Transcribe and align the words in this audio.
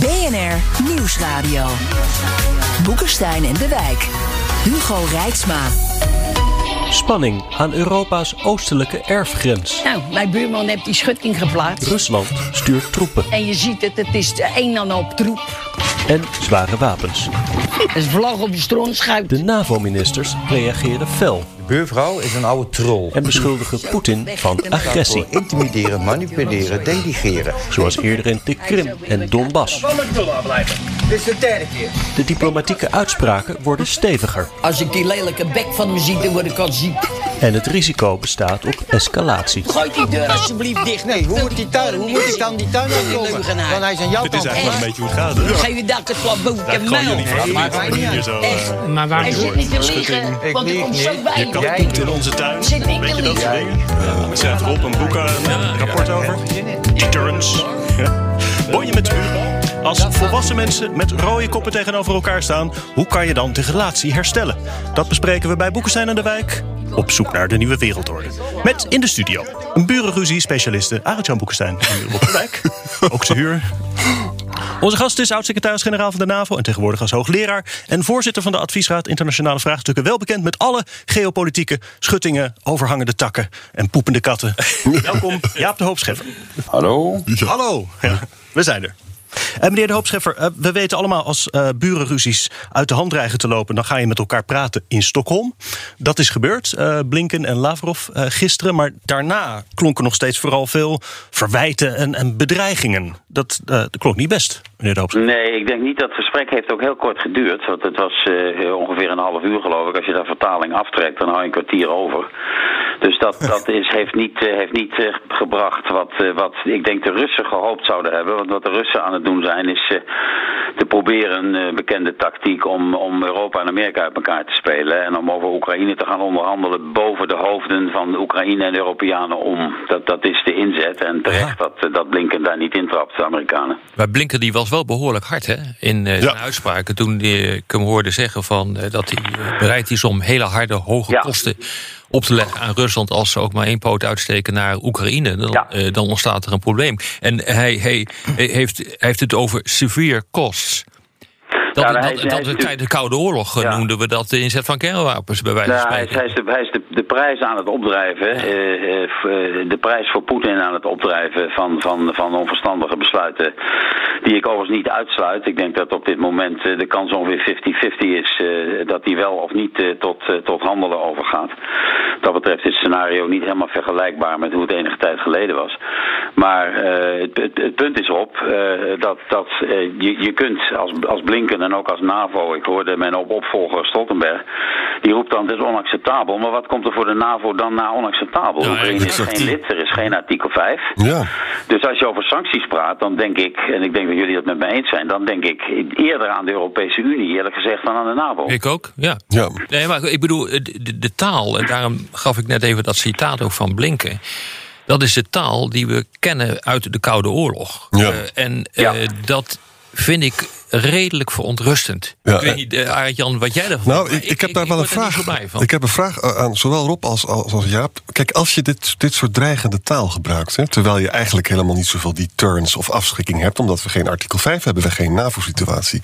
BNR 0.00 0.84
Nieuwsradio. 0.84 1.66
Boekenstein 2.84 3.44
en 3.44 3.54
de 3.54 3.68
Wijk. 3.68 4.08
Hugo 4.64 5.04
Rijksma. 5.10 5.68
Spanning 6.90 7.42
aan 7.58 7.72
Europa's 7.72 8.34
oostelijke 8.44 9.00
erfgrens. 9.00 9.82
Nou, 9.84 10.00
mijn 10.12 10.30
buurman 10.30 10.68
heeft 10.68 10.84
die 10.84 10.94
schutting 10.94 11.38
geplaatst. 11.38 11.88
Rusland 11.88 12.26
stuurt 12.52 12.92
troepen 12.92 13.24
En 13.30 13.46
je 13.46 13.54
ziet 13.54 13.82
het, 13.82 13.96
het 13.96 14.14
is 14.14 14.32
een 14.56 14.76
en 14.76 14.92
op 14.92 15.10
troep. 15.10 15.65
En 16.08 16.22
zware 16.40 16.76
wapens. 16.76 17.28
Het 17.86 17.96
is 17.96 18.06
vlag 18.06 18.40
op 18.40 18.52
de 18.52 18.58
stroonschuit. 18.58 19.28
De 19.28 19.42
NAVO-ministers 19.42 20.34
reageren 20.48 21.06
fel 21.08 21.38
De 21.56 21.62
buurvrouw 21.66 22.18
is 22.18 22.34
een 22.34 22.44
oude 22.44 22.68
troll. 22.70 23.10
en 23.12 23.22
beschuldigen 23.22 23.80
Poetin 23.90 24.28
van 24.34 24.60
agressie. 24.68 25.24
Intimideren, 25.30 26.04
manipuleren, 26.04 26.84
delegeren. 26.84 27.54
Zoals 27.70 27.96
eerder 27.98 28.26
in 28.26 28.40
de 28.44 28.54
Krim 28.54 28.90
en 29.08 29.28
Donbass. 29.28 29.84
Dit 31.08 31.18
is 31.18 31.24
de 31.24 31.34
derde 31.38 31.64
keer. 31.76 31.88
De 32.16 32.24
diplomatieke 32.24 32.90
uitspraken 32.90 33.56
worden 33.62 33.86
steviger. 33.86 34.48
Als 34.60 34.80
ik 34.80 34.92
die 34.92 35.04
lelijke 35.06 35.46
bek 35.46 35.66
van 35.72 35.92
me 35.92 35.98
zie, 35.98 36.18
dan 36.18 36.32
word 36.32 36.46
ik 36.46 36.58
al 36.58 36.72
ziek. 36.72 36.96
En 37.40 37.54
het 37.54 37.66
risico 37.66 38.16
bestaat 38.18 38.64
op 38.64 38.74
escalatie. 38.88 39.64
Gooi 39.66 39.90
die 39.94 40.08
deur 40.08 40.26
alsjeblieft 40.28 40.84
dicht. 40.84 41.04
Nee, 41.04 41.24
hoe 41.24 41.40
moet, 41.40 41.56
die 41.56 41.68
tuin, 41.68 41.94
hoe 41.94 42.10
moet 42.10 42.28
ik 42.28 42.38
dan 42.38 42.56
die 42.56 42.70
tuin 42.70 42.90
uitkomen? 42.92 43.42
Dan 43.46 43.82
hij 43.82 43.92
is 43.92 44.00
aan 44.00 44.10
jouw 44.10 44.22
Het 44.22 44.34
is 44.34 44.44
eigenlijk 44.44 44.62
wel 44.62 44.72
een 44.72 44.80
beetje 44.80 45.02
hoe 45.02 45.10
het 45.10 45.20
gaat. 45.20 45.36
Hè? 45.36 45.46
Dan 45.46 45.56
geef 45.58 45.76
je 45.76 45.84
dat 45.84 46.00
het 46.08 46.16
gewoon 46.16 46.42
boek 46.42 46.66
en 46.66 46.88
muil. 46.88 47.16
maakt 47.52 47.52
maar 47.52 47.70
mij 47.76 47.88
niet 47.88 47.94
hier 47.98 48.08
uit. 48.08 48.24
zo. 48.24 48.38
Echt. 48.40 48.70
eh, 48.70 48.86
Maar 48.86 49.08
waar 49.08 49.22
Hij 49.22 49.32
zit 49.32 49.54
niet 49.54 49.70
te 49.70 49.92
liegen, 49.94 50.38
Ik 50.42 50.52
want 50.52 50.68
er 50.68 50.74
komt 50.74 50.96
zo 50.96 51.10
niet. 51.10 51.22
bij. 51.24 51.32
Je 51.44 51.50
kan 51.50 51.62
Jij 51.62 51.76
poept 51.76 51.98
in 51.98 52.08
onze 52.08 52.30
tuin. 52.30 52.64
Zit 52.64 52.86
niet 52.86 53.00
Weet 53.00 53.10
te 53.10 53.16
je 53.16 53.22
dat 53.22 53.38
soort 53.38 53.54
liegen. 53.54 53.68
dingen? 53.78 54.30
Er 54.30 54.36
schrijft 54.36 54.60
Rob 54.62 54.84
een 54.84 54.94
boek 54.98 55.14
een 55.14 55.78
rapport 55.78 56.08
over. 56.10 56.36
Deterrence. 56.94 57.64
Ja. 57.96 58.36
Bonje 58.70 58.92
met 58.94 59.08
vuur. 59.08 59.45
Als 59.86 60.06
volwassen 60.10 60.56
mensen 60.56 60.96
met 60.96 61.10
rode 61.10 61.48
koppen 61.48 61.72
tegenover 61.72 62.14
elkaar 62.14 62.42
staan, 62.42 62.72
hoe 62.94 63.06
kan 63.06 63.26
je 63.26 63.34
dan 63.34 63.52
de 63.52 63.60
relatie 63.60 64.12
herstellen? 64.12 64.56
Dat 64.94 65.08
bespreken 65.08 65.48
we 65.48 65.56
bij 65.56 65.70
Boekenstein 65.70 66.08
en 66.08 66.14
de 66.14 66.22
Wijk. 66.22 66.62
Op 66.94 67.10
zoek 67.10 67.32
naar 67.32 67.48
de 67.48 67.56
nieuwe 67.56 67.76
wereldorde. 67.76 68.28
Met 68.64 68.86
in 68.88 69.00
de 69.00 69.06
studio 69.06 69.44
een 69.74 69.86
burenruzie-specialiste 69.86 71.00
Arend-Jan 71.02 71.38
Boekenstein 71.38 71.78
en 71.78 72.10
Rob 72.10 72.20
de 72.20 72.32
Wijk. 72.32 72.60
Ook 73.14 73.24
te 73.24 73.34
huur. 73.34 73.62
Onze 74.80 74.96
gast 74.96 75.18
is 75.18 75.30
oud-secretaris-generaal 75.30 76.10
van 76.10 76.20
de 76.20 76.26
NAVO 76.26 76.56
en 76.56 76.62
tegenwoordig 76.62 77.00
als 77.00 77.10
hoogleraar 77.10 77.64
en 77.86 78.04
voorzitter 78.04 78.42
van 78.42 78.52
de 78.52 78.58
Adviesraad 78.58 79.08
Internationale 79.08 79.60
Vraagstukken. 79.60 80.04
Wel 80.04 80.18
bekend 80.18 80.42
met 80.42 80.58
alle 80.58 80.84
geopolitieke 81.04 81.80
schuttingen, 81.98 82.54
overhangende 82.62 83.14
takken 83.14 83.48
en 83.72 83.90
poepende 83.90 84.20
katten. 84.20 84.54
Welkom, 85.02 85.40
Jaap 85.54 85.78
de 85.78 85.84
Hoop 85.84 85.98
Scheffer. 85.98 86.26
Hallo? 86.66 87.22
Hallo, 87.44 87.88
ja, 88.00 88.18
we 88.52 88.62
zijn 88.62 88.82
er. 88.82 88.94
En 89.60 89.70
meneer 89.70 89.86
de 89.86 89.92
Hoop 89.92 90.06
Scheffer, 90.06 90.36
eh, 90.36 90.46
we 90.56 90.72
weten 90.72 90.98
allemaal 90.98 91.24
als 91.24 91.50
eh, 91.50 91.68
burenruzies 91.76 92.50
uit 92.72 92.88
de 92.88 92.94
hand 92.94 93.10
dreigen 93.10 93.38
te 93.38 93.48
lopen, 93.48 93.74
dan 93.74 93.84
ga 93.84 93.96
je 93.96 94.06
met 94.06 94.18
elkaar 94.18 94.44
praten 94.44 94.84
in 94.88 95.02
Stockholm. 95.02 95.54
Dat 95.98 96.18
is 96.18 96.30
gebeurd, 96.30 96.72
eh, 96.72 97.00
Blinken 97.08 97.44
en 97.44 97.56
Lavrov 97.56 98.08
eh, 98.08 98.22
gisteren. 98.28 98.74
Maar 98.74 98.90
daarna 99.04 99.62
klonken 99.74 100.04
nog 100.04 100.14
steeds 100.14 100.38
vooral 100.38 100.66
veel 100.66 101.00
verwijten 101.30 101.96
en, 101.96 102.14
en 102.14 102.36
bedreigingen. 102.36 103.14
Dat, 103.28 103.60
eh, 103.66 103.76
dat 103.76 103.98
klonk 103.98 104.16
niet 104.16 104.28
best, 104.28 104.62
meneer 104.78 104.94
de 104.94 105.00
Hoop 105.00 105.10
Scheffer. 105.10 105.34
Nee, 105.34 105.60
ik 105.60 105.66
denk 105.66 105.82
niet 105.82 105.98
dat 105.98 106.08
het 106.08 106.18
gesprek 106.18 106.50
heeft 106.50 106.72
ook 106.72 106.80
heel 106.80 106.96
kort 106.96 107.18
geduurd. 107.18 107.66
Want 107.66 107.82
het 107.82 107.96
was 107.96 108.22
eh, 108.22 108.74
ongeveer 108.74 109.10
een 109.10 109.18
half 109.18 109.42
uur 109.42 109.60
geloof 109.60 109.88
ik. 109.88 109.96
Als 109.96 110.06
je 110.06 110.12
daar 110.12 110.24
vertaling 110.24 110.72
aftrekt, 110.74 111.18
dan 111.18 111.28
hou 111.28 111.40
je 111.40 111.44
een 111.44 111.50
kwartier 111.50 111.88
over. 111.90 112.24
Dus 113.00 113.18
dat, 113.18 113.36
dat 113.54 113.68
is, 113.68 113.88
heeft 113.88 114.14
niet, 114.14 114.46
eh, 114.46 114.56
heeft 114.56 114.72
niet 114.72 114.98
eh, 114.98 115.14
gebracht 115.28 115.88
wat, 115.88 116.12
eh, 116.18 116.34
wat 116.34 116.54
ik 116.64 116.84
denk 116.84 117.04
de 117.04 117.12
Russen 117.12 117.44
gehoopt 117.44 117.86
zouden 117.86 118.12
hebben. 118.12 118.36
Want 118.36 118.50
wat 118.50 118.64
de 118.64 118.70
Russen 118.70 119.04
aan 119.04 119.12
het 119.12 119.24
doen 119.26 119.42
zijn 119.42 119.68
is 119.68 119.84
eh, 119.88 120.00
te 120.76 120.86
proberen 120.86 121.44
een 121.44 121.54
eh, 121.54 121.74
bekende 121.74 122.14
tactiek 122.16 122.66
om, 122.66 122.94
om 122.94 123.22
Europa 123.22 123.60
en 123.60 123.68
Amerika 123.68 124.00
uit 124.02 124.16
elkaar 124.16 124.44
te 124.44 124.52
spelen. 124.62 125.04
En 125.04 125.16
om 125.16 125.30
over 125.30 125.48
Oekraïne 125.48 125.94
te 125.96 126.06
gaan 126.06 126.20
onderhandelen 126.20 126.92
boven 126.92 127.28
de 127.28 127.36
hoofden 127.36 127.90
van 127.90 128.12
de 128.12 128.18
Oekraïne 128.18 128.64
en 128.64 128.72
de 128.72 128.78
Europeanen 128.78 129.38
om. 129.38 129.74
Dat, 129.86 130.06
dat 130.06 130.24
is 130.24 130.42
de 130.44 130.54
inzet. 130.54 131.04
En 131.04 131.22
terecht 131.22 131.58
dat, 131.58 131.88
dat 131.92 132.10
Blinken 132.10 132.42
daar 132.42 132.58
niet 132.58 132.74
intrapt, 132.74 133.16
de 133.16 133.24
Amerikanen. 133.24 133.78
Maar 133.96 134.08
Blinken 134.10 134.40
die 134.40 134.52
was 134.52 134.70
wel 134.70 134.84
behoorlijk 134.84 135.24
hard 135.24 135.46
hè? 135.46 135.56
in 135.80 136.06
eh, 136.06 136.20
zijn 136.20 136.36
uitspraken. 136.36 136.94
Toen 136.94 137.18
die, 137.18 137.56
ik 137.56 137.64
hem 137.66 137.82
hoorde 137.82 138.10
zeggen 138.10 138.42
van, 138.42 138.76
eh, 138.76 138.90
dat 138.90 139.10
hij 139.10 139.22
bereid 139.58 139.90
is 139.90 140.04
om 140.04 140.20
hele 140.20 140.44
harde, 140.44 140.74
hoge 140.74 141.12
Ja. 141.12 141.20
kosten 141.20 141.54
op 142.16 142.24
te 142.24 142.34
leggen 142.34 142.60
aan 142.60 142.74
Rusland. 142.74 143.10
als 143.10 143.30
ze 143.30 143.38
ook 143.40 143.52
maar 143.52 143.66
één 143.66 143.78
poot 143.78 144.04
uitsteken 144.04 144.52
naar 144.54 144.76
Oekraïne. 144.82 145.36
Dan, 145.36 145.50
Ja. 145.50 145.70
eh, 145.70 145.92
dan 145.92 146.08
ontstaat 146.08 146.46
er 146.46 146.52
een 146.52 146.58
probleem. 146.58 146.96
En 147.20 147.40
hij, 147.44 147.74
hij, 147.76 148.06
hij 148.30 148.46
heeft, 148.46 148.76
hij 148.76 148.86
heeft 148.98 149.20
het 149.20 149.34
over 149.34 149.60
severe 149.62 150.24
costs. 150.30 150.84
Dat, 151.76 151.92
dat, 152.02 152.30
dat, 152.30 152.46
we 152.46 152.54
tijdens 152.54 152.82
de 152.82 152.88
Koude 152.96 153.16
Oorlog 153.16 153.56
eh, 153.56 153.62
Ja. 153.62 153.76
noemden 153.76 153.98
we 153.98 154.08
dat 154.08 154.28
de 154.28 154.40
inzet 154.40 154.64
van 154.64 154.76
kernwapens, 154.78 155.42
bij 155.42 155.54
wijze 155.54 155.70
van 155.72 155.80
Nou, 155.80 155.94
hij, 155.94 156.04
is, 156.04 156.10
spreken. 156.10 156.18
hij 156.18 156.26
is, 156.26 156.34
de, 156.34 156.52
hij 156.52 156.62
is 156.62 156.70
de, 156.70 156.82
de 157.00 157.02
prijs 157.02 157.40
aan 157.40 157.56
het 157.56 157.68
opdrijven. 157.68 158.30
eh, 158.30 159.02
eh, 159.02 159.08
de 159.68 159.78
prijs 159.80 160.10
voor 160.10 160.22
Poetin 160.22 160.60
aan 160.60 160.74
het 160.74 160.84
opdrijven 160.84 161.50
van, 161.50 161.80
van, 161.80 162.10
van 162.14 162.34
onverstandige 162.34 162.96
besluiten. 162.96 163.54
Die 164.22 164.36
ik 164.36 164.46
overigens 164.48 164.76
niet 164.76 164.88
uitsluit. 164.88 165.46
Ik 165.46 165.56
denk 165.56 165.76
dat 165.76 165.92
op 165.92 166.04
dit 166.06 166.18
moment 166.18 166.62
de 166.62 166.86
kans 166.86 167.12
ongeveer 167.12 167.58
50-50 167.94 167.96
is 167.98 168.42
dat 168.86 169.04
hij 169.04 169.16
wel 169.16 169.32
of 169.32 169.52
niet 169.52 169.96
tot, 169.98 170.22
tot 170.44 170.62
handelen 170.62 171.02
overgaat. 171.02 171.50
Wat 171.50 172.20
dat 172.20 172.32
betreft 172.32 172.58
is 172.64 172.64
het 172.64 172.74
scenario 172.74 173.26
niet 173.26 173.42
helemaal 173.42 173.68
vergelijkbaar 173.68 174.38
met 174.38 174.52
hoe 174.52 174.62
het 174.62 174.72
enige 174.72 174.96
tijd 174.96 175.20
geleden 175.20 175.56
was. 175.56 175.76
Maar 176.34 176.74
het, 177.20 177.36
het, 177.36 177.50
het 177.54 177.74
punt 177.74 178.00
is 178.00 178.10
op 178.10 178.32
dat, 178.98 179.18
dat 179.28 179.48
je, 179.98 180.16
je 180.18 180.32
kunt 180.32 180.60
als, 180.76 180.92
als 181.06 181.20
Blinken 181.24 181.58
en 181.66 181.74
ook 181.78 181.88
als 181.88 182.00
NAVO, 182.00 182.54
ik 182.54 182.64
hoorde 182.64 182.96
mijn 182.96 183.14
op 183.16 183.30
opvolger 183.30 183.86
Stoltenberg, 183.86 184.40
die 185.02 185.12
roept 185.12 185.30
dan 185.30 185.46
het 185.46 185.56
is 185.58 185.64
onacceptabel. 185.64 186.38
Maar 186.38 186.50
wat 186.50 186.66
komt 186.66 186.86
er 186.86 186.92
voor 186.92 187.04
de 187.04 187.14
NAVO 187.14 187.54
dan 187.54 187.74
na 187.74 187.92
onacceptabel? 187.92 188.62
Ja, 188.62 188.70
Oekraïne 188.70 189.04
is 189.04 189.18
geen 189.18 189.44
lid, 189.44 189.62
er 189.72 189.82
is 189.82 189.92
geen 189.92 190.14
artikel 190.14 190.50
5. 190.50 190.80
Ja. 190.94 191.20
Dus 191.66 191.82
als 191.88 191.98
je 191.98 192.08
over 192.08 192.22
sancties 192.22 192.66
praat, 192.66 193.00
dan 193.00 193.16
denk 193.16 193.36
ik, 193.38 193.56
en 193.56 193.82
ik 193.82 193.92
denk 193.94 194.06
dat 194.08 194.16
jullie 194.16 194.34
dat 194.34 194.44
met 194.44 194.58
mij 194.58 194.70
eens 194.70 194.88
zijn, 194.88 195.08
dan 195.08 195.24
denk 195.24 195.44
ik 195.44 195.60
eerder 195.94 196.28
aan 196.28 196.44
de 196.46 196.52
Europese 196.52 197.00
Unie, 197.00 197.36
eerlijk 197.36 197.54
gezegd, 197.54 197.84
dan 197.84 197.96
aan 197.96 198.06
de 198.08 198.14
NAVO. 198.14 198.44
Ik 198.46 198.66
ook, 198.66 198.92
ja. 198.96 199.16
Ja. 199.28 199.48
Nee, 199.68 199.86
maar 199.86 200.02
ik 200.04 200.20
bedoel, 200.20 200.44
de, 200.44 200.62
de, 200.82 200.98
de 200.98 201.14
taal, 201.14 201.58
en 201.58 201.66
daarom 201.66 202.08
gaf 202.12 202.38
ik 202.38 202.46
net 202.46 202.62
even 202.62 202.82
dat 202.82 202.96
citaat 202.96 203.42
ook 203.42 203.52
van 203.52 203.74
Blinken. 203.74 204.20
Dat 204.86 205.02
is 205.02 205.14
de 205.14 205.22
taal 205.30 205.68
die 205.70 205.86
we 205.86 206.04
kennen 206.18 206.64
uit 206.64 206.92
de 206.92 207.00
Koude 207.00 207.28
Oorlog. 207.28 207.88
Ja. 207.90 208.10
Eh, 208.10 208.44
en 208.44 208.68
Ja. 208.72 208.94
eh, 208.94 209.06
dat 209.24 209.58
vind 209.96 210.22
ik 210.22 210.48
redelijk 210.68 211.30
verontrustend. 211.30 212.16
Ja, 212.22 212.34
ik 212.34 212.40
weet 212.40 212.50
eh, 212.50 212.56
niet, 212.56 212.72
uh, 212.74 212.90
Arend-Jan, 212.90 213.38
wat 213.38 213.54
jij 213.54 213.70
ervan 213.70 213.92
Nou, 213.94 214.08
vindt, 214.08 214.24
ik, 214.24 214.30
ik 214.30 214.40
heb 214.40 214.52
daar 214.52 214.66
wel 214.66 214.78
een 214.78 214.86
vraag. 214.86 215.16
Ik 215.60 215.70
heb 215.70 215.82
een 215.82 215.88
vraag 215.88 216.22
aan 216.22 216.56
zowel 216.56 216.86
Rob 216.86 217.04
als, 217.04 217.26
als, 217.26 217.52
als 217.52 217.64
Jaap. 217.64 218.00
Kijk, 218.12 218.30
als 218.30 218.54
je 218.54 218.62
dit, 218.62 218.94
dit 218.98 219.14
soort 219.14 219.34
dreigende 219.34 219.80
taal 219.80 220.08
gebruikt, 220.08 220.56
hè, 220.56 220.68
terwijl 220.68 220.98
je 220.98 221.10
eigenlijk 221.10 221.48
helemaal 221.48 221.74
niet 221.74 221.86
zoveel 221.86 222.14
deterrence 222.14 222.78
of 222.78 222.90
afschrikking 222.90 223.40
hebt, 223.40 223.58
omdat 223.58 223.82
we 223.82 223.88
geen 223.88 224.08
artikel 224.08 224.38
5 224.38 224.64
hebben, 224.64 224.82
we 224.82 224.90
geen 224.90 225.14
NAVO-situatie, 225.14 226.00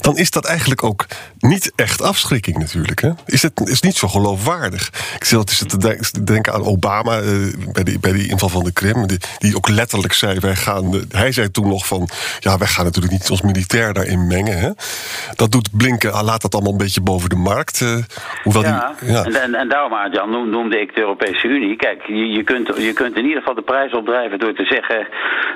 dan 0.00 0.16
is 0.16 0.30
dat 0.30 0.44
eigenlijk 0.44 0.82
ook 0.82 1.06
niet 1.38 1.72
echt 1.76 2.02
afschrikking 2.02 2.58
natuurlijk. 2.58 3.00
Hè? 3.00 3.10
Is 3.26 3.42
het 3.42 3.60
is 3.64 3.80
niet 3.80 3.96
zo 3.96 4.08
geloofwaardig. 4.08 4.90
Ik 5.14 5.24
zit 5.24 5.38
altijd 5.38 5.68
te 5.68 5.78
denk- 5.78 6.04
te 6.06 6.24
denken 6.24 6.52
aan 6.52 6.64
Obama 6.64 7.20
eh, 7.20 7.32
bij, 7.72 7.84
die, 7.84 7.98
bij 7.98 8.12
die 8.12 8.28
inval 8.28 8.48
van 8.48 8.64
de 8.64 8.72
Krim, 8.72 9.06
die, 9.06 9.18
die 9.38 9.56
ook 9.56 9.68
letterlijk 9.68 10.12
zei: 10.12 10.38
wij 10.38 10.56
gaan. 10.56 10.94
eh, 10.94 11.00
Hij 11.08 11.32
zei 11.32 11.50
toen 11.50 11.68
nog 11.68 11.86
van: 11.86 12.08
ja, 12.40 12.58
wij 12.58 12.68
gaan 12.68 12.84
natuurlijk 12.84 13.12
niet 13.12 13.24
ons 13.30 13.42
militair 13.42 13.92
daarin 13.92 14.26
mengen. 14.26 14.58
Hè? 14.58 14.70
Dat 15.36 15.50
doet 15.52 15.68
Blinken, 15.76 16.12
ah, 16.12 16.22
laat 16.24 16.42
dat 16.42 16.54
allemaal 16.54 16.72
een 16.72 16.78
beetje 16.78 17.00
boven 17.02 17.28
de 17.28 17.36
markt. 17.36 17.80
eh, 17.80 17.96
hoewel 18.42 18.62
Ja, 18.62 18.92
die, 19.00 19.10
ja. 19.12 19.24
En, 19.24 19.34
en, 19.42 19.54
en 19.54 19.68
daarom, 19.68 19.92
noem- 20.30 20.50
noemde 20.50 20.80
ik 20.80 20.94
de 20.94 21.00
Europese 21.00 21.46
Unie. 21.48 21.76
Kijk, 21.76 22.06
je, 22.06 22.28
je, 22.30 22.42
kunt, 22.42 22.66
je 22.76 22.92
kunt 22.92 23.16
in 23.16 23.22
ieder 23.24 23.38
geval 23.38 23.54
de 23.54 23.62
prijs 23.62 23.92
opdrijven 23.92 24.38
door 24.38 24.54
te 24.54 24.64
zeggen... 24.64 25.06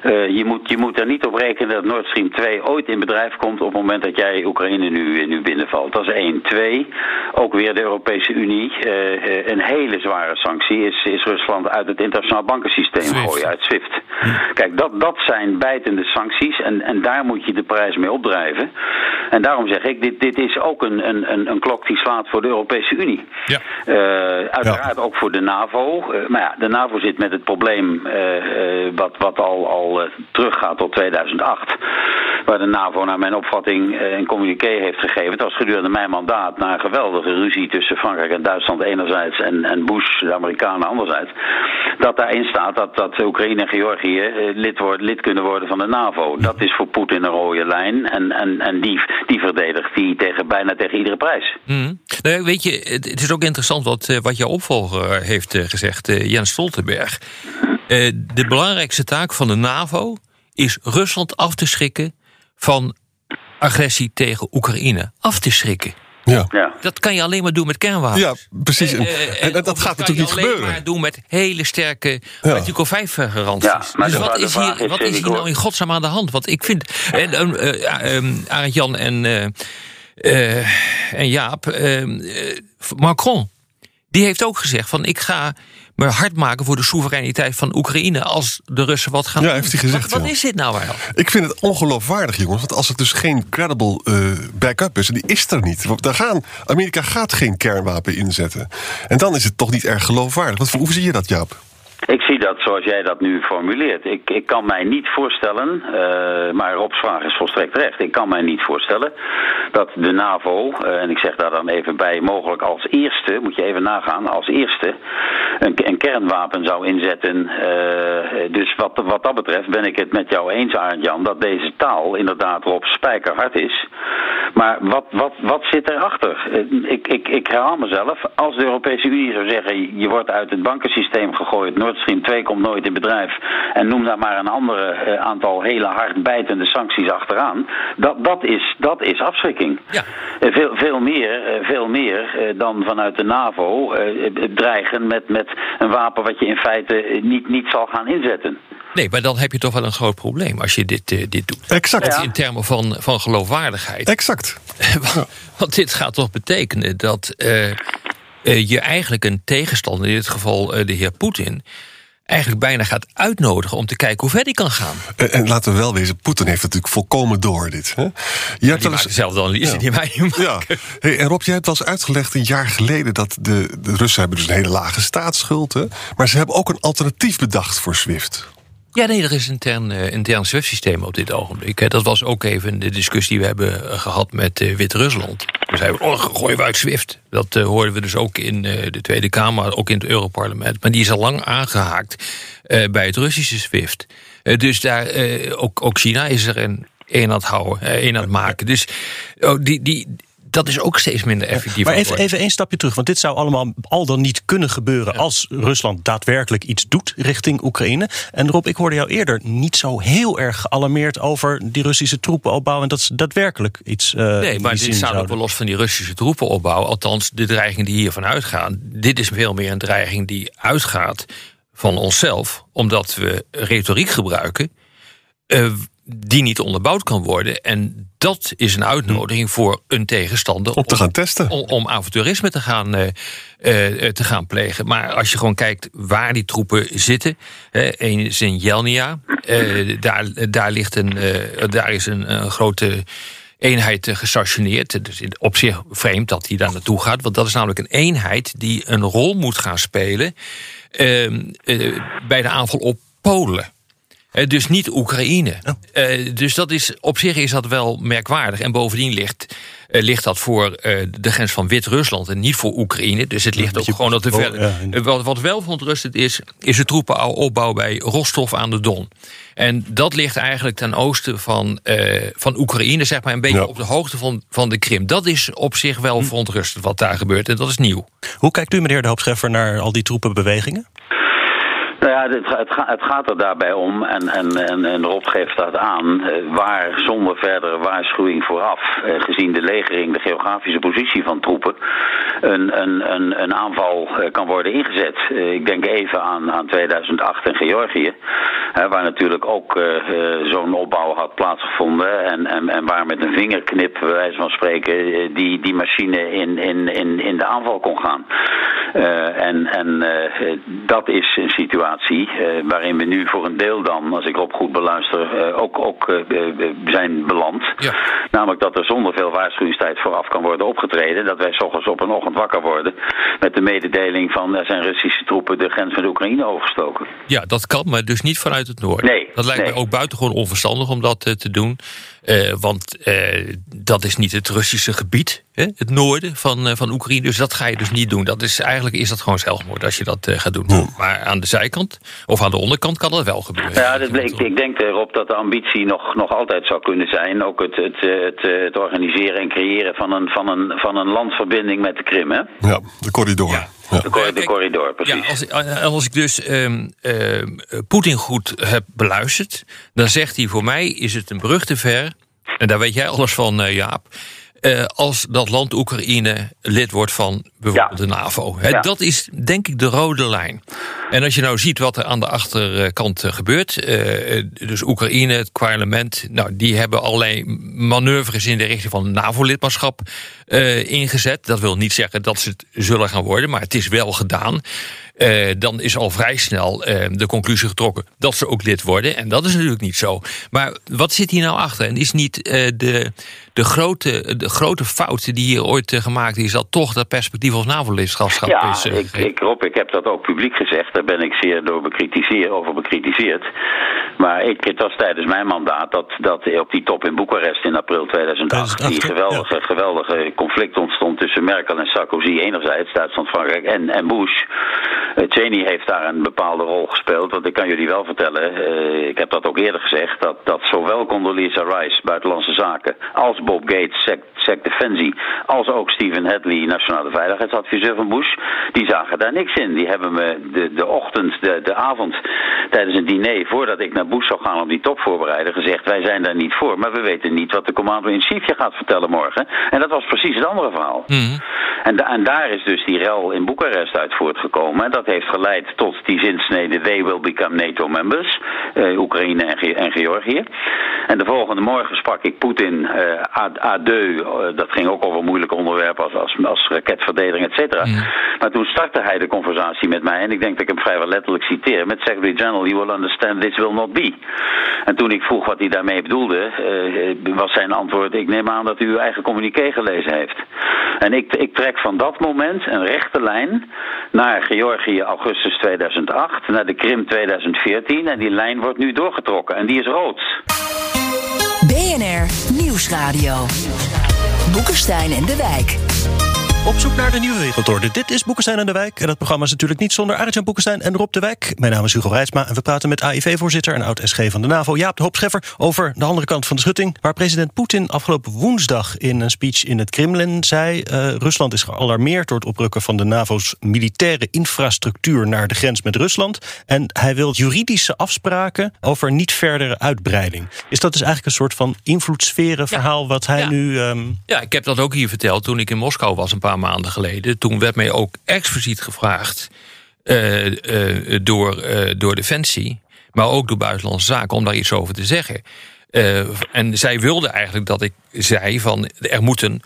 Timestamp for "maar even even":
201.84-202.38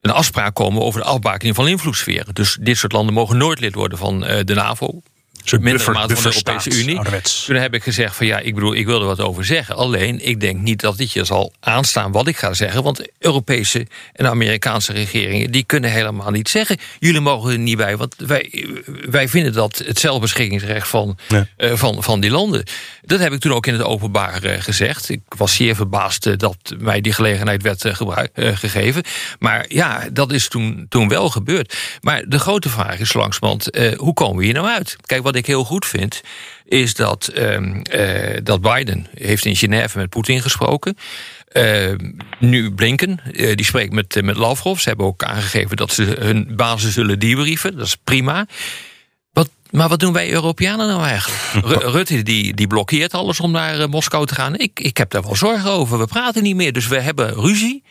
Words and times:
een 0.00 0.10
afspraak 0.10 0.54
komen 0.54 0.82
over 0.82 1.00
de 1.00 1.06
afbakening 1.06 1.56
van 1.56 1.68
invloedssferen. 1.68 2.34
Dus 2.34 2.58
dit 2.60 2.76
soort 2.76 2.92
landen 2.92 3.14
mogen 3.14 3.36
nooit 3.36 3.60
lid 3.60 3.74
worden 3.74 3.98
van 3.98 4.20
de 4.20 4.54
NAVO. 4.54 5.02
Soort 5.44 5.62
mate 5.62 5.78
van 5.78 6.08
de 6.08 6.24
Europese 6.24 6.80
Unie. 6.80 6.96
ouderwets. 6.96 7.44
Toen 7.44 7.56
heb 7.56 7.74
ik 7.74 7.82
gezegd 7.82 8.16
van 8.16 8.26
ja, 8.26 8.38
ik 8.38 8.54
bedoel, 8.54 8.74
ik 8.74 8.86
wil 8.86 9.00
er 9.00 9.06
wat 9.06 9.20
over 9.20 9.44
zeggen. 9.44 9.76
Alleen, 9.76 10.26
ik 10.26 10.40
denk 10.40 10.60
niet 10.60 10.80
dat 10.80 10.96
dit 10.96 11.12
je 11.12 11.24
zal 11.24 11.52
aanstaan 11.60 12.12
wat 12.12 12.28
ik 12.28 12.36
ga 12.36 12.54
zeggen. 12.54 12.82
Want 12.82 13.08
Europese 13.18 13.86
en 14.12 14.26
Amerikaanse 14.26 14.92
regeringen, 14.92 15.50
die 15.50 15.64
kunnen 15.64 15.90
helemaal 15.90 16.30
niet 16.30 16.48
zeggen. 16.48 16.76
Jullie 16.98 17.20
mogen 17.20 17.52
er 17.52 17.58
niet 17.58 17.76
bij, 17.76 17.96
want 17.96 18.14
wij, 18.18 18.68
wij 19.10 19.28
vinden 19.28 19.52
dat 19.52 19.82
het 19.86 19.98
zelfbeschikkingsrecht 19.98 20.88
van, 20.88 21.18
eh, 21.56 21.72
van, 21.74 22.02
van 22.02 22.20
die 22.20 22.30
landen. 22.30 22.64
Dat 23.02 23.18
heb 23.18 23.32
ik 23.32 23.40
toen 23.40 23.52
ook 23.52 23.66
in 23.66 23.72
het 23.72 23.82
openbaar 23.82 24.42
eh, 24.42 24.60
gezegd. 24.60 25.08
Ik 25.08 25.20
was 25.28 25.54
zeer 25.54 25.74
verbaasd 25.74 26.26
eh, 26.26 26.36
dat 26.36 26.56
mij 26.78 27.00
die 27.00 27.12
gelegenheid 27.12 27.62
werd 27.62 27.84
gebruik, 27.86 28.30
gegeven. 28.34 29.02
Maar 29.38 29.64
ja, 29.68 30.08
dat 30.12 30.32
is 30.32 30.48
toen, 30.48 30.86
toen 30.88 31.08
wel 31.08 31.28
gebeurd. 31.28 31.76
Maar 32.00 32.24
de 32.26 32.38
grote 32.38 32.68
vraag 32.68 32.98
is 32.98 33.12
langzamerhand, 33.12 33.70
eh 33.70 33.98
hoe 33.98 34.14
komen 34.14 34.36
we 34.36 34.44
hier 34.44 34.54
nou 34.54 34.66
uit? 34.66 34.96
Kijk, 35.06 35.22
wat 35.22 35.31
ik 35.36 35.46
heel 35.46 35.64
goed 35.64 35.86
vind, 35.86 36.20
is 36.64 36.94
dat, 36.94 37.26
ehm, 37.26 37.80
eh, 37.82 38.38
dat 38.42 38.60
Biden 38.60 39.06
heeft 39.14 39.44
in 39.44 39.56
Genève 39.56 39.98
met 39.98 40.08
Poetin 40.08 40.42
gesproken. 40.42 40.96
Eh, 41.48 41.92
nu 42.38 42.70
Blinken, 42.72 43.20
eh, 43.32 43.56
die 43.56 43.64
spreekt 43.66 43.92
met, 43.92 44.16
eh, 44.16 44.22
met 44.22 44.36
Lavrov. 44.36 44.80
Ze 44.80 44.88
hebben 44.88 45.06
ook 45.06 45.22
aangegeven 45.24 45.76
dat 45.76 45.92
ze 45.92 46.02
hun 46.02 46.52
basis 46.56 46.92
zullen 46.94 47.18
debriefen. 47.18 47.76
Dat 47.76 47.86
is 47.86 47.96
prima. 48.04 48.46
Wat, 49.32 49.50
maar 49.70 49.88
wat 49.88 50.00
doen 50.00 50.12
wij 50.12 50.32
Europeanen 50.32 50.86
nou 50.86 51.02
eigenlijk? 51.04 51.42
Ru- 51.66 51.90
Rutte 51.90 52.22
die, 52.22 52.54
die 52.54 52.66
blokkeert 52.66 53.14
alles 53.14 53.40
om 53.40 53.50
naar 53.50 53.88
Moskou 53.88 54.26
te 54.26 54.34
gaan. 54.34 54.56
Ik, 54.56 54.80
ik 54.80 54.96
heb 54.96 55.10
daar 55.10 55.22
wel 55.22 55.36
zorgen 55.36 55.70
over. 55.70 55.98
We 55.98 56.06
praten 56.06 56.42
niet 56.42 56.56
meer. 56.56 56.72
Dus 56.72 56.86
we 56.88 57.00
hebben 57.00 57.34
ruzie. 57.34 57.82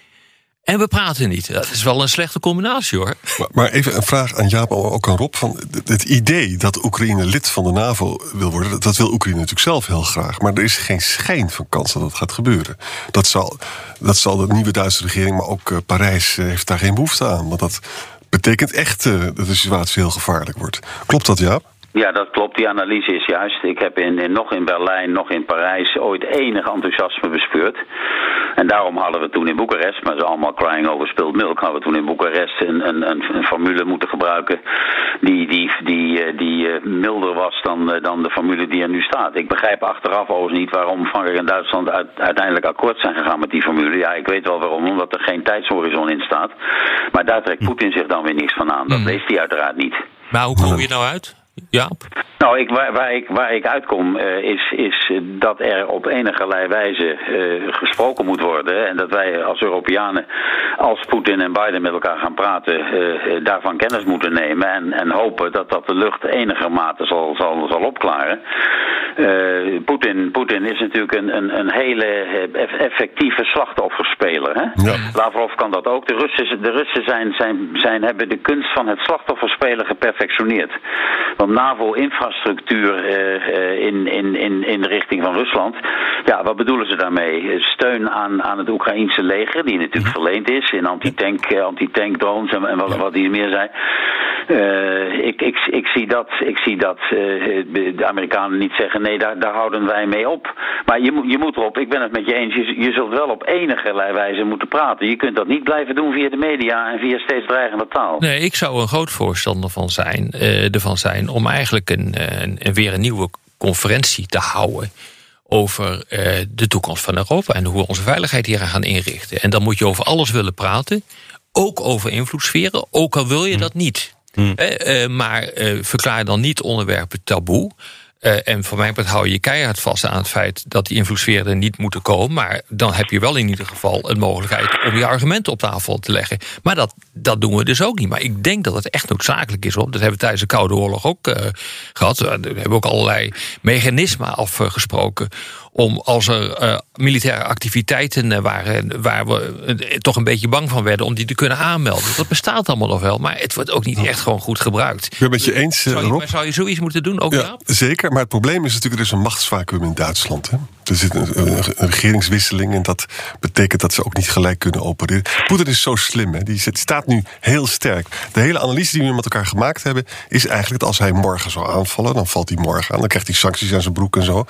En 0.63 0.79
we 0.79 0.87
praten 0.87 1.29
niet. 1.29 1.53
Dat 1.53 1.69
is 1.71 1.83
wel 1.83 2.01
een 2.01 2.09
slechte 2.09 2.39
combinatie 2.39 2.97
hoor. 2.97 3.13
Maar, 3.51 3.69
even 3.69 3.95
een 3.95 4.03
vraag 4.03 4.35
aan 4.35 4.47
Jaap, 4.47 4.71
ook 4.71 5.07
aan 5.07 5.17
Rob. 5.17 5.35
Van 5.35 5.59
het- 5.71 5.87
het 5.87 6.03
idee 6.03 6.57
dat 6.57 6.83
Oekraïne 6.85 7.25
lid 7.25 7.49
van 7.49 7.63
de 7.63 7.71
NAVO 7.71 8.17
wil 8.33 8.51
worden... 8.51 8.79
dat 8.79 8.97
wil 8.97 9.11
Oekraïne 9.13 9.39
natuurlijk 9.39 9.65
zelf 9.67 9.87
heel 9.87 10.01
graag. 10.01 10.39
Maar 10.39 10.53
er 10.53 10.63
is 10.63 10.77
geen 10.77 11.01
schijn 11.01 11.49
van 11.49 11.65
kans 11.69 11.93
dat 11.93 12.01
dat 12.01 12.13
gaat 12.13 12.31
gebeuren. 12.31 12.77
Dat 13.11 13.27
zal, 13.27 13.57
dat 13.99 14.17
zal 14.17 14.37
de 14.37 14.53
nieuwe 14.53 14.71
Duitse 14.71 15.03
regering, 15.03 15.37
maar 15.37 15.47
ook 15.47 15.71
eh, 15.71 15.77
Parijs... 15.85 16.37
eh, 16.37 16.45
heeft 16.45 16.67
daar 16.67 16.79
geen 16.79 16.93
behoefte 16.93 17.27
aan. 17.27 17.47
Want 17.47 17.59
dat 17.59 17.79
betekent 18.29 18.71
echt 18.73 19.05
eh, 19.05 19.19
dat 19.19 19.35
de 19.47 19.55
situatie 19.55 20.01
heel 20.01 20.11
gevaarlijk 20.11 20.57
wordt. 20.57 20.79
Klopt 21.05 21.25
dat, 21.25 21.37
Jaap? 21.39 21.63
Ja, 21.93 22.11
dat 22.11 22.29
klopt. 22.29 22.57
Die 22.57 22.69
analyse 22.69 23.15
is 23.15 23.25
juist. 23.25 23.63
Ik 23.63 23.79
heb 23.79 23.97
in, 23.97 24.19
in, 24.19 24.31
nog 24.31 24.51
in 24.53 24.65
Berlijn, 24.65 25.11
nog 25.11 25.29
in 25.29 25.45
Parijs 25.45 25.97
ooit 25.97 26.23
enig 26.23 26.67
enthousiasme 26.67 27.29
bespeurd. 27.29 27.77
En 28.55 28.67
daarom 28.67 28.97
hadden 28.97 29.21
we 29.21 29.29
toen 29.29 29.47
in 29.47 29.55
Boekarest, 29.55 30.03
maar 30.03 30.17
ze 30.17 30.25
allemaal 30.25 30.53
crying 30.53 30.87
over 30.87 31.07
spilled 31.07 31.35
milk, 31.35 31.59
hadden 31.59 31.79
we 31.79 31.85
toen 31.85 31.95
in 31.95 32.05
Boekarest 32.05 32.61
een, 32.61 32.87
een, 32.87 33.09
een, 33.11 33.35
een 33.35 33.43
formule 33.43 33.85
moeten 33.85 34.09
gebruiken 34.09 34.59
die, 35.21 35.47
die, 35.47 35.71
die, 35.83 36.23
eh, 36.23 36.37
die 36.37 36.69
eh, 36.69 36.83
milder 36.83 37.33
was 37.33 37.61
dan, 37.61 37.93
eh, 37.93 38.03
dan 38.03 38.23
de 38.23 38.31
formule 38.31 38.67
die 38.67 38.81
er 38.81 38.89
nu 38.89 39.01
staat. 39.01 39.39
Ik 39.39 39.47
begrijp 39.47 39.83
achteraf 39.83 40.29
overigens 40.29 40.59
niet 40.59 40.69
waarom 40.69 41.05
Frankrijk 41.05 41.37
en 41.37 41.45
Duitsland 41.45 41.89
uit, 41.89 42.07
uiteindelijk 42.15 42.65
akkoord 42.65 42.99
zijn 42.99 43.15
gegaan 43.15 43.39
met 43.39 43.49
die 43.49 43.61
formule. 43.61 43.97
Ja, 43.97 44.13
ik 44.13 44.27
weet 44.27 44.47
wel 44.47 44.59
waarom, 44.59 44.87
omdat 44.87 45.13
er 45.13 45.21
geen 45.21 45.43
tijdshorizon 45.43 46.09
in 46.09 46.21
staat. 46.21 46.51
Maar 47.11 47.25
daar 47.25 47.43
trekt 47.43 47.65
Poetin 47.65 47.91
zich 47.91 48.07
dan 48.07 48.23
weer 48.23 48.35
niks 48.35 48.53
van 48.53 48.71
aan. 48.71 48.87
Dat 48.87 48.99
leest 48.99 49.27
hij 49.27 49.39
uiteraard 49.39 49.75
niet. 49.75 49.95
Maar 50.29 50.43
hoe 50.43 50.55
kom 50.55 50.79
je 50.79 50.87
nou 50.87 51.05
uit? 51.05 51.40
Jaap? 51.69 52.21
Nou, 52.37 52.59
ik, 52.59 52.69
waar, 52.69 52.93
waar, 52.93 53.13
ik, 53.13 53.27
waar 53.29 53.53
ik 53.53 53.65
uitkom 53.65 54.17
uh, 54.17 54.37
is, 54.37 54.71
is 54.71 55.11
dat 55.21 55.59
er 55.59 55.87
op 55.87 56.05
enige 56.05 56.67
wijze 56.67 57.17
uh, 57.29 57.73
gesproken 57.73 58.25
moet 58.25 58.41
worden. 58.41 58.87
En 58.87 58.97
dat 58.97 59.09
wij 59.09 59.43
als 59.43 59.61
Europeanen, 59.61 60.25
als 60.77 61.05
Poetin 61.07 61.41
en 61.41 61.53
Biden 61.53 61.81
met 61.81 61.91
elkaar 61.91 62.17
gaan 62.17 62.33
praten, 62.33 62.79
uh, 62.79 63.43
daarvan 63.43 63.77
kennis 63.77 64.03
moeten 64.03 64.33
nemen. 64.33 64.67
En, 64.67 64.93
en 64.93 65.11
hopen 65.11 65.51
dat 65.51 65.69
dat 65.69 65.87
de 65.87 65.95
lucht 65.95 66.23
enigermate 66.23 67.05
zal, 67.05 67.35
zal, 67.35 67.67
zal 67.69 67.81
opklaren. 67.81 68.41
Poetin, 69.85 70.31
Poetin 70.31 70.65
is 70.65 70.79
natuurlijk 70.79 71.15
een, 71.15 71.35
een, 71.35 71.59
een 71.59 71.71
hele 71.71 72.05
effectieve 72.77 73.43
slachtofferspeler. 73.43 74.55
Hè? 74.55 74.83
Ja. 74.89 74.95
Lavrov 75.13 75.53
kan 75.55 75.71
dat 75.71 75.85
ook. 75.85 76.07
De 76.07 76.15
Russen, 76.15 76.61
de 76.61 76.71
Russen 76.71 77.03
zijn, 77.03 77.33
zijn, 77.33 77.69
zijn, 77.73 78.03
hebben 78.03 78.29
de 78.29 78.37
kunst 78.37 78.73
van 78.73 78.87
het 78.87 78.99
slachtofferspelen 78.99 79.85
geperfectioneerd. 79.85 80.71
Want 81.37 81.50
NAVO-infrastructuur 81.53 83.09
uh, 83.09 83.85
in, 83.85 84.07
in, 84.07 84.35
in, 84.35 84.67
in 84.67 84.81
de 84.81 84.87
richting 84.87 85.23
van 85.23 85.33
Rusland. 85.33 85.75
Ja, 86.25 86.43
wat 86.43 86.55
bedoelen 86.55 86.89
ze 86.89 86.95
daarmee? 86.95 87.59
Steun 87.59 88.09
aan, 88.09 88.43
aan 88.43 88.57
het 88.57 88.69
Oekraïense 88.69 89.23
leger, 89.23 89.65
die 89.65 89.77
natuurlijk 89.77 90.13
verleend 90.13 90.49
is 90.49 90.71
in 90.71 90.85
antitank, 90.85 91.51
uh, 91.51 91.63
antitank 91.63 92.17
drones 92.17 92.51
en, 92.51 92.65
en 92.65 92.77
wat, 92.77 92.97
wat 92.97 93.13
hier 93.13 93.29
meer 93.29 93.49
zei. 93.49 93.69
Uh, 94.47 95.25
ik, 95.25 95.41
ik, 95.41 95.57
ik 95.65 95.87
zie 95.87 96.07
dat, 96.07 96.29
ik 96.39 96.57
zie 96.57 96.77
dat 96.77 96.97
de 97.09 98.05
Amerikanen 98.05 98.57
niet 98.57 98.73
zeggen: 98.77 99.01
nee, 99.01 99.17
daar, 99.17 99.39
daar 99.39 99.53
houden 99.53 99.85
wij 99.85 100.05
mee 100.05 100.29
op. 100.29 100.53
Maar 100.85 100.99
je, 100.99 101.23
je 101.27 101.37
moet 101.37 101.57
erop, 101.57 101.77
ik 101.77 101.89
ben 101.89 102.01
het 102.01 102.11
met 102.11 102.25
je 102.25 102.33
eens, 102.33 102.55
je, 102.55 102.81
je 102.81 102.91
zult 102.91 103.09
wel 103.09 103.27
op 103.27 103.47
enige 103.47 103.93
wijze 104.13 104.43
moeten 104.43 104.67
praten. 104.67 105.07
Je 105.07 105.15
kunt 105.15 105.35
dat 105.35 105.47
niet 105.47 105.63
blijven 105.63 105.95
doen 105.95 106.13
via 106.13 106.29
de 106.29 106.37
media 106.37 106.91
en 106.91 106.99
via 106.99 107.17
steeds 107.17 107.45
dreigende 107.45 107.87
taal. 107.87 108.15
Nee, 108.19 108.39
ik 108.39 108.55
zou 108.55 108.81
een 108.81 108.87
groot 108.87 109.11
voorstander 109.11 109.69
van 109.69 109.89
zijn, 109.89 110.31
ervan 110.71 110.97
zijn 110.97 111.29
om 111.31 111.47
eigenlijk 111.47 111.89
een, 111.89 112.13
een, 112.41 112.73
weer 112.73 112.93
een 112.93 113.01
nieuwe 113.01 113.29
conferentie 113.57 114.25
te 114.25 114.37
houden 114.37 114.91
over 115.43 115.91
uh, 116.09 116.45
de 116.49 116.67
toekomst 116.67 117.03
van 117.03 117.17
Europa 117.17 117.53
en 117.53 117.65
hoe 117.65 117.81
we 117.81 117.87
onze 117.87 118.01
veiligheid 118.01 118.45
hier 118.45 118.59
gaan 118.59 118.83
inrichten. 118.83 119.41
En 119.41 119.49
dan 119.49 119.63
moet 119.63 119.77
je 119.77 119.87
over 119.87 120.03
alles 120.03 120.29
willen 120.29 120.53
praten, 120.53 121.03
ook 121.51 121.79
over 121.79 122.11
invloedssferen, 122.11 122.85
ook 122.89 123.15
al 123.15 123.27
wil 123.27 123.45
je 123.45 123.57
dat 123.57 123.73
niet. 123.73 124.13
Hmm. 124.33 124.53
Uh, 124.55 125.03
uh, 125.03 125.09
maar 125.09 125.49
verklaar 125.81 126.25
dan 126.25 126.39
niet 126.39 126.61
onderwerpen 126.61 127.23
taboe. 127.23 127.71
Uh, 128.21 128.47
en 128.47 128.63
voor 128.63 128.77
mij 128.77 128.93
hou 129.05 129.29
je 129.29 129.39
keihard 129.39 129.79
vast 129.79 130.05
aan 130.05 130.17
het 130.17 130.27
feit 130.27 130.63
dat 130.67 130.85
die 130.87 130.97
invloedssferen 130.97 131.47
er 131.47 131.55
niet 131.55 131.77
moeten 131.77 132.01
komen. 132.01 132.33
Maar 132.33 132.61
dan 132.67 132.93
heb 132.93 133.09
je 133.09 133.19
wel 133.19 133.35
in 133.35 133.49
ieder 133.49 133.65
geval 133.65 134.09
een 134.09 134.19
mogelijkheid 134.19 134.85
om 134.85 134.97
je 134.97 135.05
argumenten 135.05 135.51
op 135.51 135.59
tafel 135.59 135.97
te 135.97 136.11
leggen. 136.11 136.37
Maar 136.63 136.75
dat, 136.75 136.93
dat 137.13 137.41
doen 137.41 137.55
we 137.55 137.63
dus 137.63 137.81
ook 137.81 137.99
niet. 137.99 138.09
Maar 138.09 138.21
ik 138.21 138.43
denk 138.43 138.63
dat 138.63 138.73
het 138.73 138.89
echt 138.89 139.09
noodzakelijk 139.09 139.65
is. 139.65 139.77
Op. 139.77 139.91
Dat 139.91 140.01
hebben 140.01 140.11
we 140.11 140.17
tijdens 140.17 140.41
de 140.41 140.47
Koude 140.47 140.73
Oorlog 140.73 141.05
ook 141.05 141.27
uh, 141.27 141.35
gehad. 141.93 142.19
We 142.19 142.27
hebben 142.27 142.71
ook 142.71 142.85
allerlei 142.85 143.31
mechanismen 143.61 144.35
afgesproken 144.35 145.27
om 145.71 146.01
als 146.03 146.27
er 146.27 146.61
uh, 146.61 146.77
militaire 146.95 147.43
activiteiten 147.43 148.41
waren 148.41 149.01
waar 149.01 149.25
we 149.25 149.97
toch 149.99 150.15
een 150.15 150.23
beetje 150.23 150.47
bang 150.47 150.69
van 150.69 150.83
werden 150.83 151.05
om 151.05 151.13
die 151.13 151.25
te 151.25 151.35
kunnen 151.35 151.57
aanmelden. 151.57 152.03
Dat 152.17 152.27
bestaat 152.27 152.67
allemaal 152.67 152.87
nog 152.87 153.01
wel, 153.01 153.17
maar 153.17 153.37
het 153.39 153.53
wordt 153.53 153.71
ook 153.71 153.85
niet 153.85 154.05
echt 154.05 154.19
gewoon 154.19 154.39
goed 154.39 154.59
gebruikt. 154.59 155.05
Ik 155.05 155.09
ben 155.09 155.19
het 155.19 155.31
met 155.31 155.43
je 155.43 155.53
eens, 155.53 155.81
zou 155.81 156.05
je, 156.05 156.11
Rob. 156.11 156.23
Zou 156.27 156.45
je 156.45 156.51
zoiets 156.51 156.79
moeten 156.79 157.03
doen? 157.03 157.19
Ook 157.19 157.33
ja, 157.33 157.57
zeker, 157.65 158.11
maar 158.11 158.19
het 158.19 158.29
probleem 158.29 158.65
is 158.65 158.73
natuurlijk, 158.73 159.01
er 159.01 159.07
is 159.07 159.11
een 159.11 159.21
machtsvacuum 159.21 159.83
in 159.83 159.93
Duitsland. 159.93 160.49
Hè? 160.49 160.57
Er 160.83 160.95
zit 160.95 161.15
een, 161.15 161.47
een, 161.47 161.61
regeringswisseling 161.75 162.73
en 162.73 162.81
dat 162.81 163.05
betekent 163.39 163.81
dat 163.81 163.93
ze 163.93 164.05
ook 164.05 164.15
niet 164.15 164.29
gelijk 164.29 164.59
kunnen 164.59 164.81
opereren. 164.81 165.23
Poetin 165.47 165.65
is 165.65 165.81
zo 165.81 165.95
slim, 165.95 166.33
hè? 166.33 166.43
die 166.43 166.61
staat 166.71 167.07
nu 167.07 167.23
heel 167.39 167.67
sterk. 167.67 168.07
De 168.31 168.39
hele 168.39 168.59
analyse 168.59 168.97
die 168.97 169.07
we 169.07 169.13
met 169.13 169.23
elkaar 169.23 169.45
gemaakt 169.45 169.83
hebben, 169.83 170.05
is 170.27 170.47
eigenlijk 170.47 170.79
dat 170.79 170.89
als 170.89 170.99
hij 170.99 171.11
morgen 171.11 171.51
zou 171.51 171.71
aanvallen, 171.71 172.13
dan 172.13 172.27
valt 172.27 172.49
hij 172.49 172.57
morgen 172.61 172.93
aan, 172.93 172.99
dan 172.99 173.09
krijgt 173.09 173.27
hij 173.27 173.35
sancties 173.35 173.73
aan 173.73 173.81
zijn 173.81 173.93
broek 173.93 174.15
en 174.15 174.23
zo. 174.23 174.45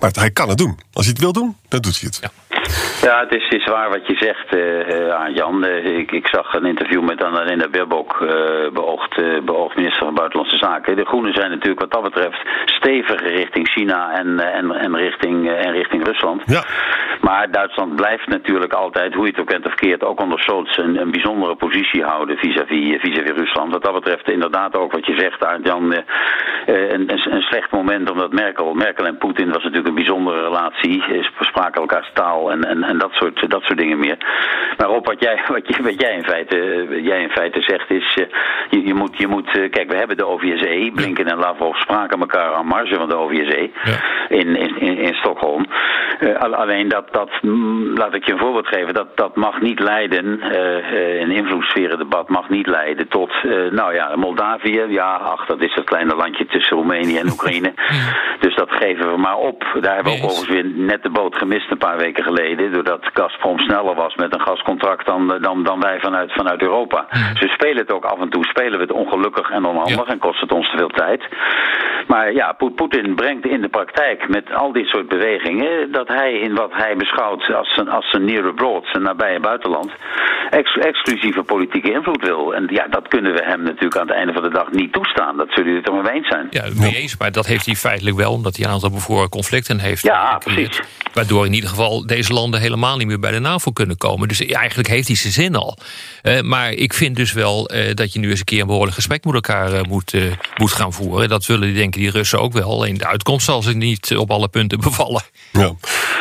Maar 0.00 0.10
hij 0.12 0.30
kan 0.30 0.48
het 0.48 0.58
doen. 0.58 0.61
Als 0.92 1.04
hij 1.04 1.14
het 1.14 1.18
wil 1.18 1.32
doen, 1.32 1.56
dan 1.68 1.80
doet 1.80 2.00
hij 2.00 2.10
het. 2.12 2.18
Ja. 2.22 2.51
Ja, 3.06 3.20
het 3.20 3.34
is, 3.34 3.48
is 3.48 3.64
waar 3.64 3.90
wat 3.90 4.06
je 4.06 4.16
zegt, 4.16 4.54
uh, 4.54 5.34
Jan. 5.34 5.64
Uh, 5.64 5.98
ik, 5.98 6.12
ik 6.12 6.26
zag 6.26 6.54
een 6.54 6.66
interview 6.66 7.02
met 7.02 7.24
Annalena 7.24 7.68
Baerbock, 7.68 8.20
uh, 8.20 8.28
beoogd, 8.72 9.44
beoogd 9.44 9.76
minister 9.76 10.04
van 10.04 10.14
Buitenlandse 10.14 10.56
Zaken. 10.56 10.96
De 10.96 11.04
Groenen 11.04 11.34
zijn 11.34 11.50
natuurlijk 11.50 11.80
wat 11.80 11.90
dat 11.90 12.02
betreft 12.02 12.40
steviger 12.64 13.26
richting 13.26 13.68
China 13.68 14.12
en, 14.12 14.40
en, 14.40 14.72
en, 14.72 14.96
richting, 14.96 15.50
en 15.50 15.72
richting 15.72 16.06
Rusland. 16.06 16.42
Ja. 16.46 16.64
Maar 17.20 17.50
Duitsland 17.50 17.96
blijft 17.96 18.26
natuurlijk 18.26 18.72
altijd, 18.72 19.14
hoe 19.14 19.24
je 19.24 19.30
het 19.30 19.40
ook 19.40 19.46
kent 19.46 19.66
of 19.66 19.74
keert, 19.74 20.04
ook 20.04 20.20
onder 20.20 20.40
Scholz 20.40 20.76
een, 20.76 21.00
een 21.00 21.10
bijzondere 21.10 21.56
positie 21.56 22.02
houden 22.02 22.36
vis-à-vis 22.36 23.00
vis 23.00 23.18
-vis 23.18 23.36
Rusland. 23.36 23.72
Wat 23.72 23.84
dat 23.84 23.94
betreft 23.94 24.30
inderdaad 24.30 24.76
ook 24.76 24.92
wat 24.92 25.06
je 25.06 25.18
zegt, 25.18 25.46
Jan, 25.62 25.92
een, 25.92 26.94
een, 26.94 27.34
een 27.34 27.42
slecht 27.42 27.70
moment 27.70 28.10
omdat 28.10 28.32
Merkel, 28.32 28.74
Merkel 28.74 29.06
en 29.06 29.18
Poetin 29.18 29.52
was 29.52 29.62
natuurlijk 29.62 29.88
een 29.88 29.94
bijzondere 29.94 30.42
relatie. 30.42 31.02
Ze 31.02 31.30
spraken 31.40 31.80
elkaars 31.80 32.10
taal 32.14 32.51
en, 32.52 32.64
en, 32.64 32.82
en 32.82 32.98
dat, 32.98 33.12
soort, 33.12 33.50
dat 33.50 33.62
soort 33.62 33.78
dingen 33.78 33.98
meer. 33.98 34.16
Maar 34.76 34.88
op 34.88 35.06
wat 35.06 35.20
jij, 35.20 35.42
wat, 35.48 35.68
je, 35.68 35.82
wat 35.82 36.00
jij, 36.00 36.14
in, 36.14 36.24
feite, 36.24 36.88
jij 37.02 37.22
in 37.22 37.30
feite 37.30 37.60
zegt 37.60 37.90
is, 37.90 38.16
uh, 38.16 38.26
je, 38.70 38.86
je, 38.86 38.94
moet, 38.94 39.18
je 39.18 39.26
moet, 39.26 39.56
uh, 39.56 39.70
kijk 39.70 39.90
we 39.90 39.96
hebben 39.96 40.16
de 40.16 40.26
OVSE, 40.26 40.90
Blinken 40.94 41.26
en 41.26 41.38
Lavrov 41.38 41.76
spraken 41.76 42.20
elkaar 42.20 42.54
aan 42.54 42.66
marge 42.66 42.94
van 42.94 43.08
de 43.08 43.16
OVSE 43.16 43.70
ja. 43.84 44.00
in, 44.28 44.56
in, 44.56 44.80
in, 44.80 44.98
in 44.98 45.14
Stockholm. 45.14 45.66
Uh, 46.20 46.38
alleen 46.38 46.88
dat, 46.88 47.08
dat, 47.12 47.30
mm, 47.42 47.96
laat 47.96 48.14
ik 48.14 48.24
je 48.24 48.32
een 48.32 48.38
voorbeeld 48.38 48.66
geven, 48.66 48.94
dat, 48.94 49.16
dat 49.16 49.36
mag 49.36 49.60
niet 49.60 49.80
leiden, 49.80 50.40
een 51.20 51.30
invloedssferen 51.30 51.98
debat 51.98 52.28
mag 52.28 52.48
niet 52.48 52.66
leiden 52.66 53.08
tot, 53.08 53.32
nou 53.70 53.94
ja, 53.94 54.16
Moldavië, 54.16 54.84
ja, 54.88 55.14
ach, 55.14 55.46
dat 55.46 55.60
is 55.60 55.74
dat 55.74 55.84
kleine 55.84 56.14
landje 56.14 56.46
tussen 56.46 56.76
Roemenië 56.76 57.18
en 57.18 57.30
Oekraïne. 57.30 57.72
dus 58.44 58.54
dat 58.54 58.70
geven 58.70 59.12
we 59.12 59.18
maar 59.18 59.36
op. 59.36 59.78
Daar 59.80 59.94
hebben 59.94 60.12
we 60.12 60.18
ook 60.18 60.24
overigens 60.24 60.48
weer 60.48 60.66
net 60.66 61.02
de 61.02 61.10
boot 61.10 61.36
gemist 61.36 61.70
een 61.70 61.78
paar 61.78 61.96
weken 61.96 62.24
geleden, 62.24 62.41
doordat 62.72 63.10
Gazprom 63.14 63.58
sneller 63.58 63.94
was 63.94 64.14
met 64.14 64.34
een 64.34 64.40
gascontract 64.40 65.06
dan, 65.06 65.38
dan, 65.40 65.62
dan 65.62 65.80
wij 65.80 66.00
vanuit, 66.00 66.32
vanuit 66.32 66.62
Europa. 66.62 67.06
Ze 67.34 67.48
spelen 67.48 67.76
het 67.76 67.92
ook 67.92 68.04
af 68.04 68.20
en 68.20 68.30
toe, 68.30 68.44
spelen 68.44 68.78
we 68.78 68.84
het 68.84 68.92
ongelukkig 68.92 69.50
en 69.50 69.64
onhandig 69.64 70.08
en 70.08 70.18
kost 70.18 70.40
het 70.40 70.52
ons 70.52 70.70
te 70.70 70.76
veel 70.76 70.88
tijd. 70.88 71.22
Maar 72.06 72.32
ja, 72.32 72.52
Poetin 72.52 73.14
brengt 73.14 73.46
in 73.46 73.60
de 73.60 73.68
praktijk 73.68 74.28
met 74.28 74.54
al 74.54 74.72
dit 74.72 74.86
soort 74.86 75.08
bewegingen 75.08 75.92
dat 75.92 76.08
hij 76.08 76.32
in 76.32 76.54
wat 76.54 76.70
hij 76.72 76.96
beschouwt 76.96 77.54
als 77.54 77.74
zijn, 77.74 77.88
als 77.88 78.10
zijn 78.10 78.24
near 78.24 78.46
abroad, 78.46 78.84
zijn 78.92 79.02
nabije 79.02 79.40
buitenland, 79.40 79.90
ex, 80.50 80.76
exclusieve 80.76 81.42
politieke 81.42 81.92
invloed 81.92 82.22
wil. 82.24 82.54
En 82.54 82.68
ja, 82.70 82.86
dat 82.88 83.08
kunnen 83.08 83.32
we 83.32 83.44
hem 83.44 83.62
natuurlijk 83.62 83.96
aan 83.96 84.06
het 84.06 84.16
einde 84.16 84.32
van 84.32 84.42
de 84.42 84.50
dag 84.50 84.70
niet 84.70 84.92
toestaan. 84.92 85.36
Dat 85.36 85.48
zullen 85.48 85.64
jullie 85.64 85.78
het 85.78 85.88
er 85.88 86.02
mee 86.02 86.12
eens 86.12 86.28
zijn. 86.28 86.46
Ja, 86.50 86.64
mee 86.74 86.96
eens, 86.96 87.16
maar 87.16 87.32
dat 87.32 87.46
heeft 87.46 87.66
hij 87.66 87.74
feitelijk 87.74 88.16
wel, 88.16 88.32
omdat 88.32 88.56
hij 88.56 88.66
een 88.66 88.72
aantal 88.72 88.90
bevoren 88.90 89.28
conflicten 89.28 89.78
heeft. 89.78 90.02
Ja, 90.02 90.38
precies. 90.38 90.80
Waardoor 91.12 91.46
in 91.46 91.52
ieder 91.52 91.70
geval 91.70 92.06
deze 92.06 92.31
landen 92.32 92.60
helemaal 92.60 92.96
niet 92.96 93.06
meer 93.06 93.18
bij 93.18 93.30
de 93.30 93.38
NAVO 93.38 93.70
kunnen 93.70 93.96
komen. 93.96 94.28
Dus 94.28 94.46
eigenlijk 94.46 94.88
heeft 94.88 95.06
hij 95.06 95.16
zijn 95.16 95.32
zin 95.32 95.54
al. 95.54 95.78
Uh, 96.22 96.40
maar 96.40 96.72
ik 96.72 96.94
vind 96.94 97.16
dus 97.16 97.32
wel 97.32 97.74
uh, 97.74 97.94
dat 97.94 98.12
je 98.12 98.18
nu 98.18 98.30
eens 98.30 98.38
een 98.38 98.44
keer 98.44 98.60
een 98.60 98.66
behoorlijk 98.66 98.94
gesprek 98.94 99.24
met 99.24 99.34
elkaar 99.34 99.72
uh, 99.72 99.82
moet, 99.82 100.14
moet 100.56 100.72
gaan 100.72 100.92
voeren. 100.92 101.28
Dat 101.28 101.46
willen 101.46 101.66
die 101.66 101.76
denken 101.76 102.00
die 102.00 102.10
Russen 102.10 102.40
ook 102.40 102.52
wel. 102.52 102.70
Alleen 102.70 102.98
de 102.98 103.06
uitkomst 103.06 103.44
zal 103.44 103.62
ze 103.62 103.72
niet 103.72 104.16
op 104.16 104.30
alle 104.30 104.48
punten 104.48 104.80
bevallen. 104.90 105.22
Ja. 105.52 105.72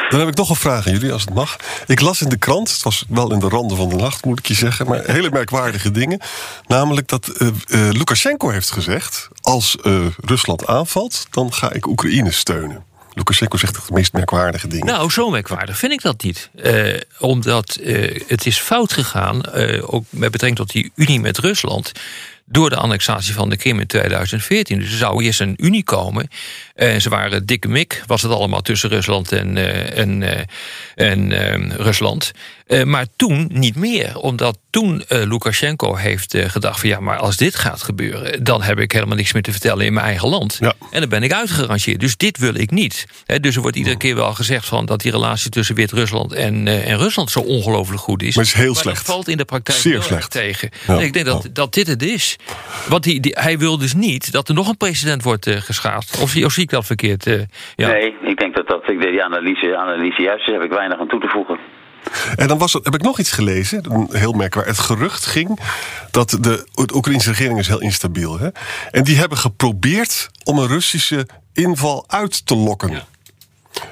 Dan 0.10 0.20
heb 0.20 0.30
ik 0.30 0.36
nog 0.36 0.50
een 0.50 0.56
vraag 0.56 0.88
aan 0.88 0.94
jullie, 0.94 1.14
als 1.14 1.22
het 1.22 1.34
mag. 1.34 1.56
Ik 1.88 2.02
las 2.02 2.22
in 2.22 2.30
de 2.30 2.38
krant, 2.38 2.72
het 2.72 2.84
was 2.84 3.06
wel 3.08 3.32
in 3.32 3.40
de 3.40 3.48
randen 3.48 3.78
van 3.78 3.90
de 3.90 3.96
nacht, 3.96 4.26
moet 4.26 4.40
ik 4.40 4.46
je 4.46 4.54
zeggen, 4.54 4.88
maar 4.88 5.04
hele 5.06 5.30
merkwaardige 5.30 5.92
dingen. 5.92 6.20
Namelijk 6.68 7.08
dat 7.08 7.32
Lukashenko 7.68 8.50
heeft 8.50 8.72
gezegd: 8.72 9.28
als 9.42 9.78
Rusland 10.22 10.68
aanvalt, 10.68 11.28
dan 11.30 11.54
ga 11.54 11.72
ik 11.72 11.88
Oekraïne 11.88 12.32
steunen. 12.32 12.91
Lukashenko 13.14 13.58
zegt 13.58 13.76
de 13.76 13.82
meest 13.94 14.14
merkwaardige 14.14 14.68
dingen. 14.68 14.86
Nou, 14.86 15.12
zo 15.12 15.30
merkwaardig 15.30 15.78
vind 15.78 15.92
ik 15.92 16.02
dat 16.02 16.24
niet. 16.24 16.50
Uh, 16.56 17.00
omdat 17.20 17.78
uh, 17.82 18.22
het 18.28 18.46
is 18.46 18.60
fout 18.60 18.94
gegaan, 18.94 19.42
uh, 19.56 19.94
ook 19.94 20.06
met 20.10 20.32
betrekking 20.32 20.56
tot 20.56 20.72
die 20.72 20.92
unie 20.96 21.20
met 21.20 21.38
Rusland 21.38 21.92
door 22.46 22.70
de 22.70 22.76
annexatie 22.76 23.34
van 23.34 23.50
de 23.50 23.58
Krim 23.58 23.80
in 23.80 23.88
2014. 23.88 24.80
Dus 24.80 24.92
er 24.92 24.98
zou 24.98 25.24
eerst 25.24 25.40
een 25.40 25.56
unie 25.58 25.84
komen. 25.84 26.28
En 26.76 27.02
ze 27.02 27.10
waren 27.10 27.46
dikke 27.46 27.68
mik, 27.68 28.04
was 28.06 28.22
het 28.22 28.32
allemaal 28.32 28.62
tussen 28.62 28.90
Rusland 28.90 29.32
en, 29.32 29.58
en, 29.96 30.48
en 30.96 31.76
Rusland. 31.76 32.32
Eh, 32.72 32.84
maar 32.84 33.06
toen 33.16 33.50
niet 33.54 33.76
meer. 33.76 34.18
Omdat 34.18 34.58
toen 34.70 35.04
eh, 35.08 35.22
Lukashenko 35.24 35.96
heeft 35.96 36.34
eh, 36.34 36.50
gedacht 36.50 36.80
van 36.80 36.90
ja, 36.90 37.00
maar 37.00 37.18
als 37.18 37.38
dit 37.38 37.56
gaat 37.56 37.84
gebeuren, 37.84 38.44
dan 38.44 38.62
heb 38.62 38.80
ik 38.80 38.92
helemaal 38.92 39.16
niks 39.16 39.34
meer 39.34 39.42
te 39.42 39.52
vertellen 39.52 39.86
in 39.86 39.94
mijn 39.94 40.06
eigen 40.06 40.30
land. 40.30 40.58
Ja. 40.60 40.74
En 40.92 41.00
dan 41.00 41.10
ben 41.10 41.24
ik 41.24 41.34
uitgerangeerd. 41.34 42.00
Dus 42.00 42.18
dit 42.18 42.38
wil 42.38 42.56
ik 42.56 42.72
niet. 42.72 43.06
Hè, 43.26 43.40
dus 43.40 43.56
er 43.56 43.62
wordt 43.62 43.78
iedere 43.78 43.98
keer 43.98 44.16
wel 44.16 44.34
gezegd 44.34 44.66
van 44.66 44.86
dat 44.86 45.00
die 45.02 45.12
relatie 45.12 45.50
tussen 45.50 45.76
Wit-Rusland 45.76 46.34
en, 46.34 46.68
eh, 46.68 46.90
en 46.92 46.98
Rusland 46.98 47.32
zo 47.32 47.40
ongelooflijk 47.40 48.02
goed 48.02 48.24
is. 48.24 48.36
Maar 48.36 48.46
het 48.46 48.54
is 48.54 48.60
heel 48.60 48.74
dat 48.74 48.82
slecht. 48.82 49.06
valt 49.06 49.28
in 49.28 49.38
de 49.38 49.46
praktijk 49.46 49.78
Zeer 49.78 49.92
heel 49.92 50.00
erg 50.02 50.10
slecht. 50.10 50.32
tegen. 50.32 50.70
Ja. 50.88 50.94
En 50.98 51.06
ik 51.06 51.14
denk 51.14 51.26
dat, 51.26 51.50
dat 51.54 51.74
dit 51.74 51.88
het 51.88 52.04
is. 52.04 52.36
Want 52.88 53.04
die, 53.04 53.20
die- 53.20 53.36
hij 53.40 53.58
wil 53.58 53.78
dus 53.78 53.94
niet 53.94 54.32
dat 54.32 54.48
er 54.48 54.54
nog 54.56 54.68
een 54.68 54.78
president 54.78 55.24
wordt 55.24 55.50
geschaafd. 55.50 56.20
Of, 56.22 56.30
zie- 56.30 56.46
of 56.46 56.52
zie 56.52 56.64
ik 56.64 56.70
dat 56.70 56.86
verkeerd? 56.86 57.28
eh, 57.28 57.40
ja. 57.76 57.88
Nee, 57.88 58.14
ik 58.24 58.38
denk 58.38 58.56
dat, 58.56 58.68
dat 58.68 58.90
ik 58.90 59.02
die 59.02 59.24
analyse, 59.24 59.78
analyse 59.78 60.22
juist 60.22 60.40
is. 60.42 60.46
Daar 60.52 60.62
heb 60.62 60.72
ik 60.72 60.78
weinig 60.78 61.00
aan 61.00 61.08
toe 61.08 61.20
te 61.20 61.28
voegen. 61.28 61.58
En 62.36 62.48
dan 62.48 62.58
was 62.58 62.74
heb 62.74 62.94
ik 62.94 63.02
nog 63.02 63.20
iets 63.20 63.32
gelezen, 63.32 64.08
heel 64.12 64.32
merkwaardig. 64.32 64.78
Het 64.78 64.86
gerucht 64.86 65.26
ging 65.26 65.60
dat 66.12 66.30
de, 66.30 66.40
de 66.40 66.96
Oekraïnse 66.96 67.30
regering 67.30 67.60
is 67.60 67.68
heel 67.68 67.82
instabiel. 67.82 68.40
Hè? 68.40 68.50
En 68.92 69.04
die 69.04 69.18
hebben 69.18 69.38
geprobeerd 69.38 70.30
om 70.44 70.58
een 70.58 70.68
Russische 70.68 71.28
inval 71.54 72.04
uit 72.08 72.46
te 72.46 72.56
lokken. 72.56 73.04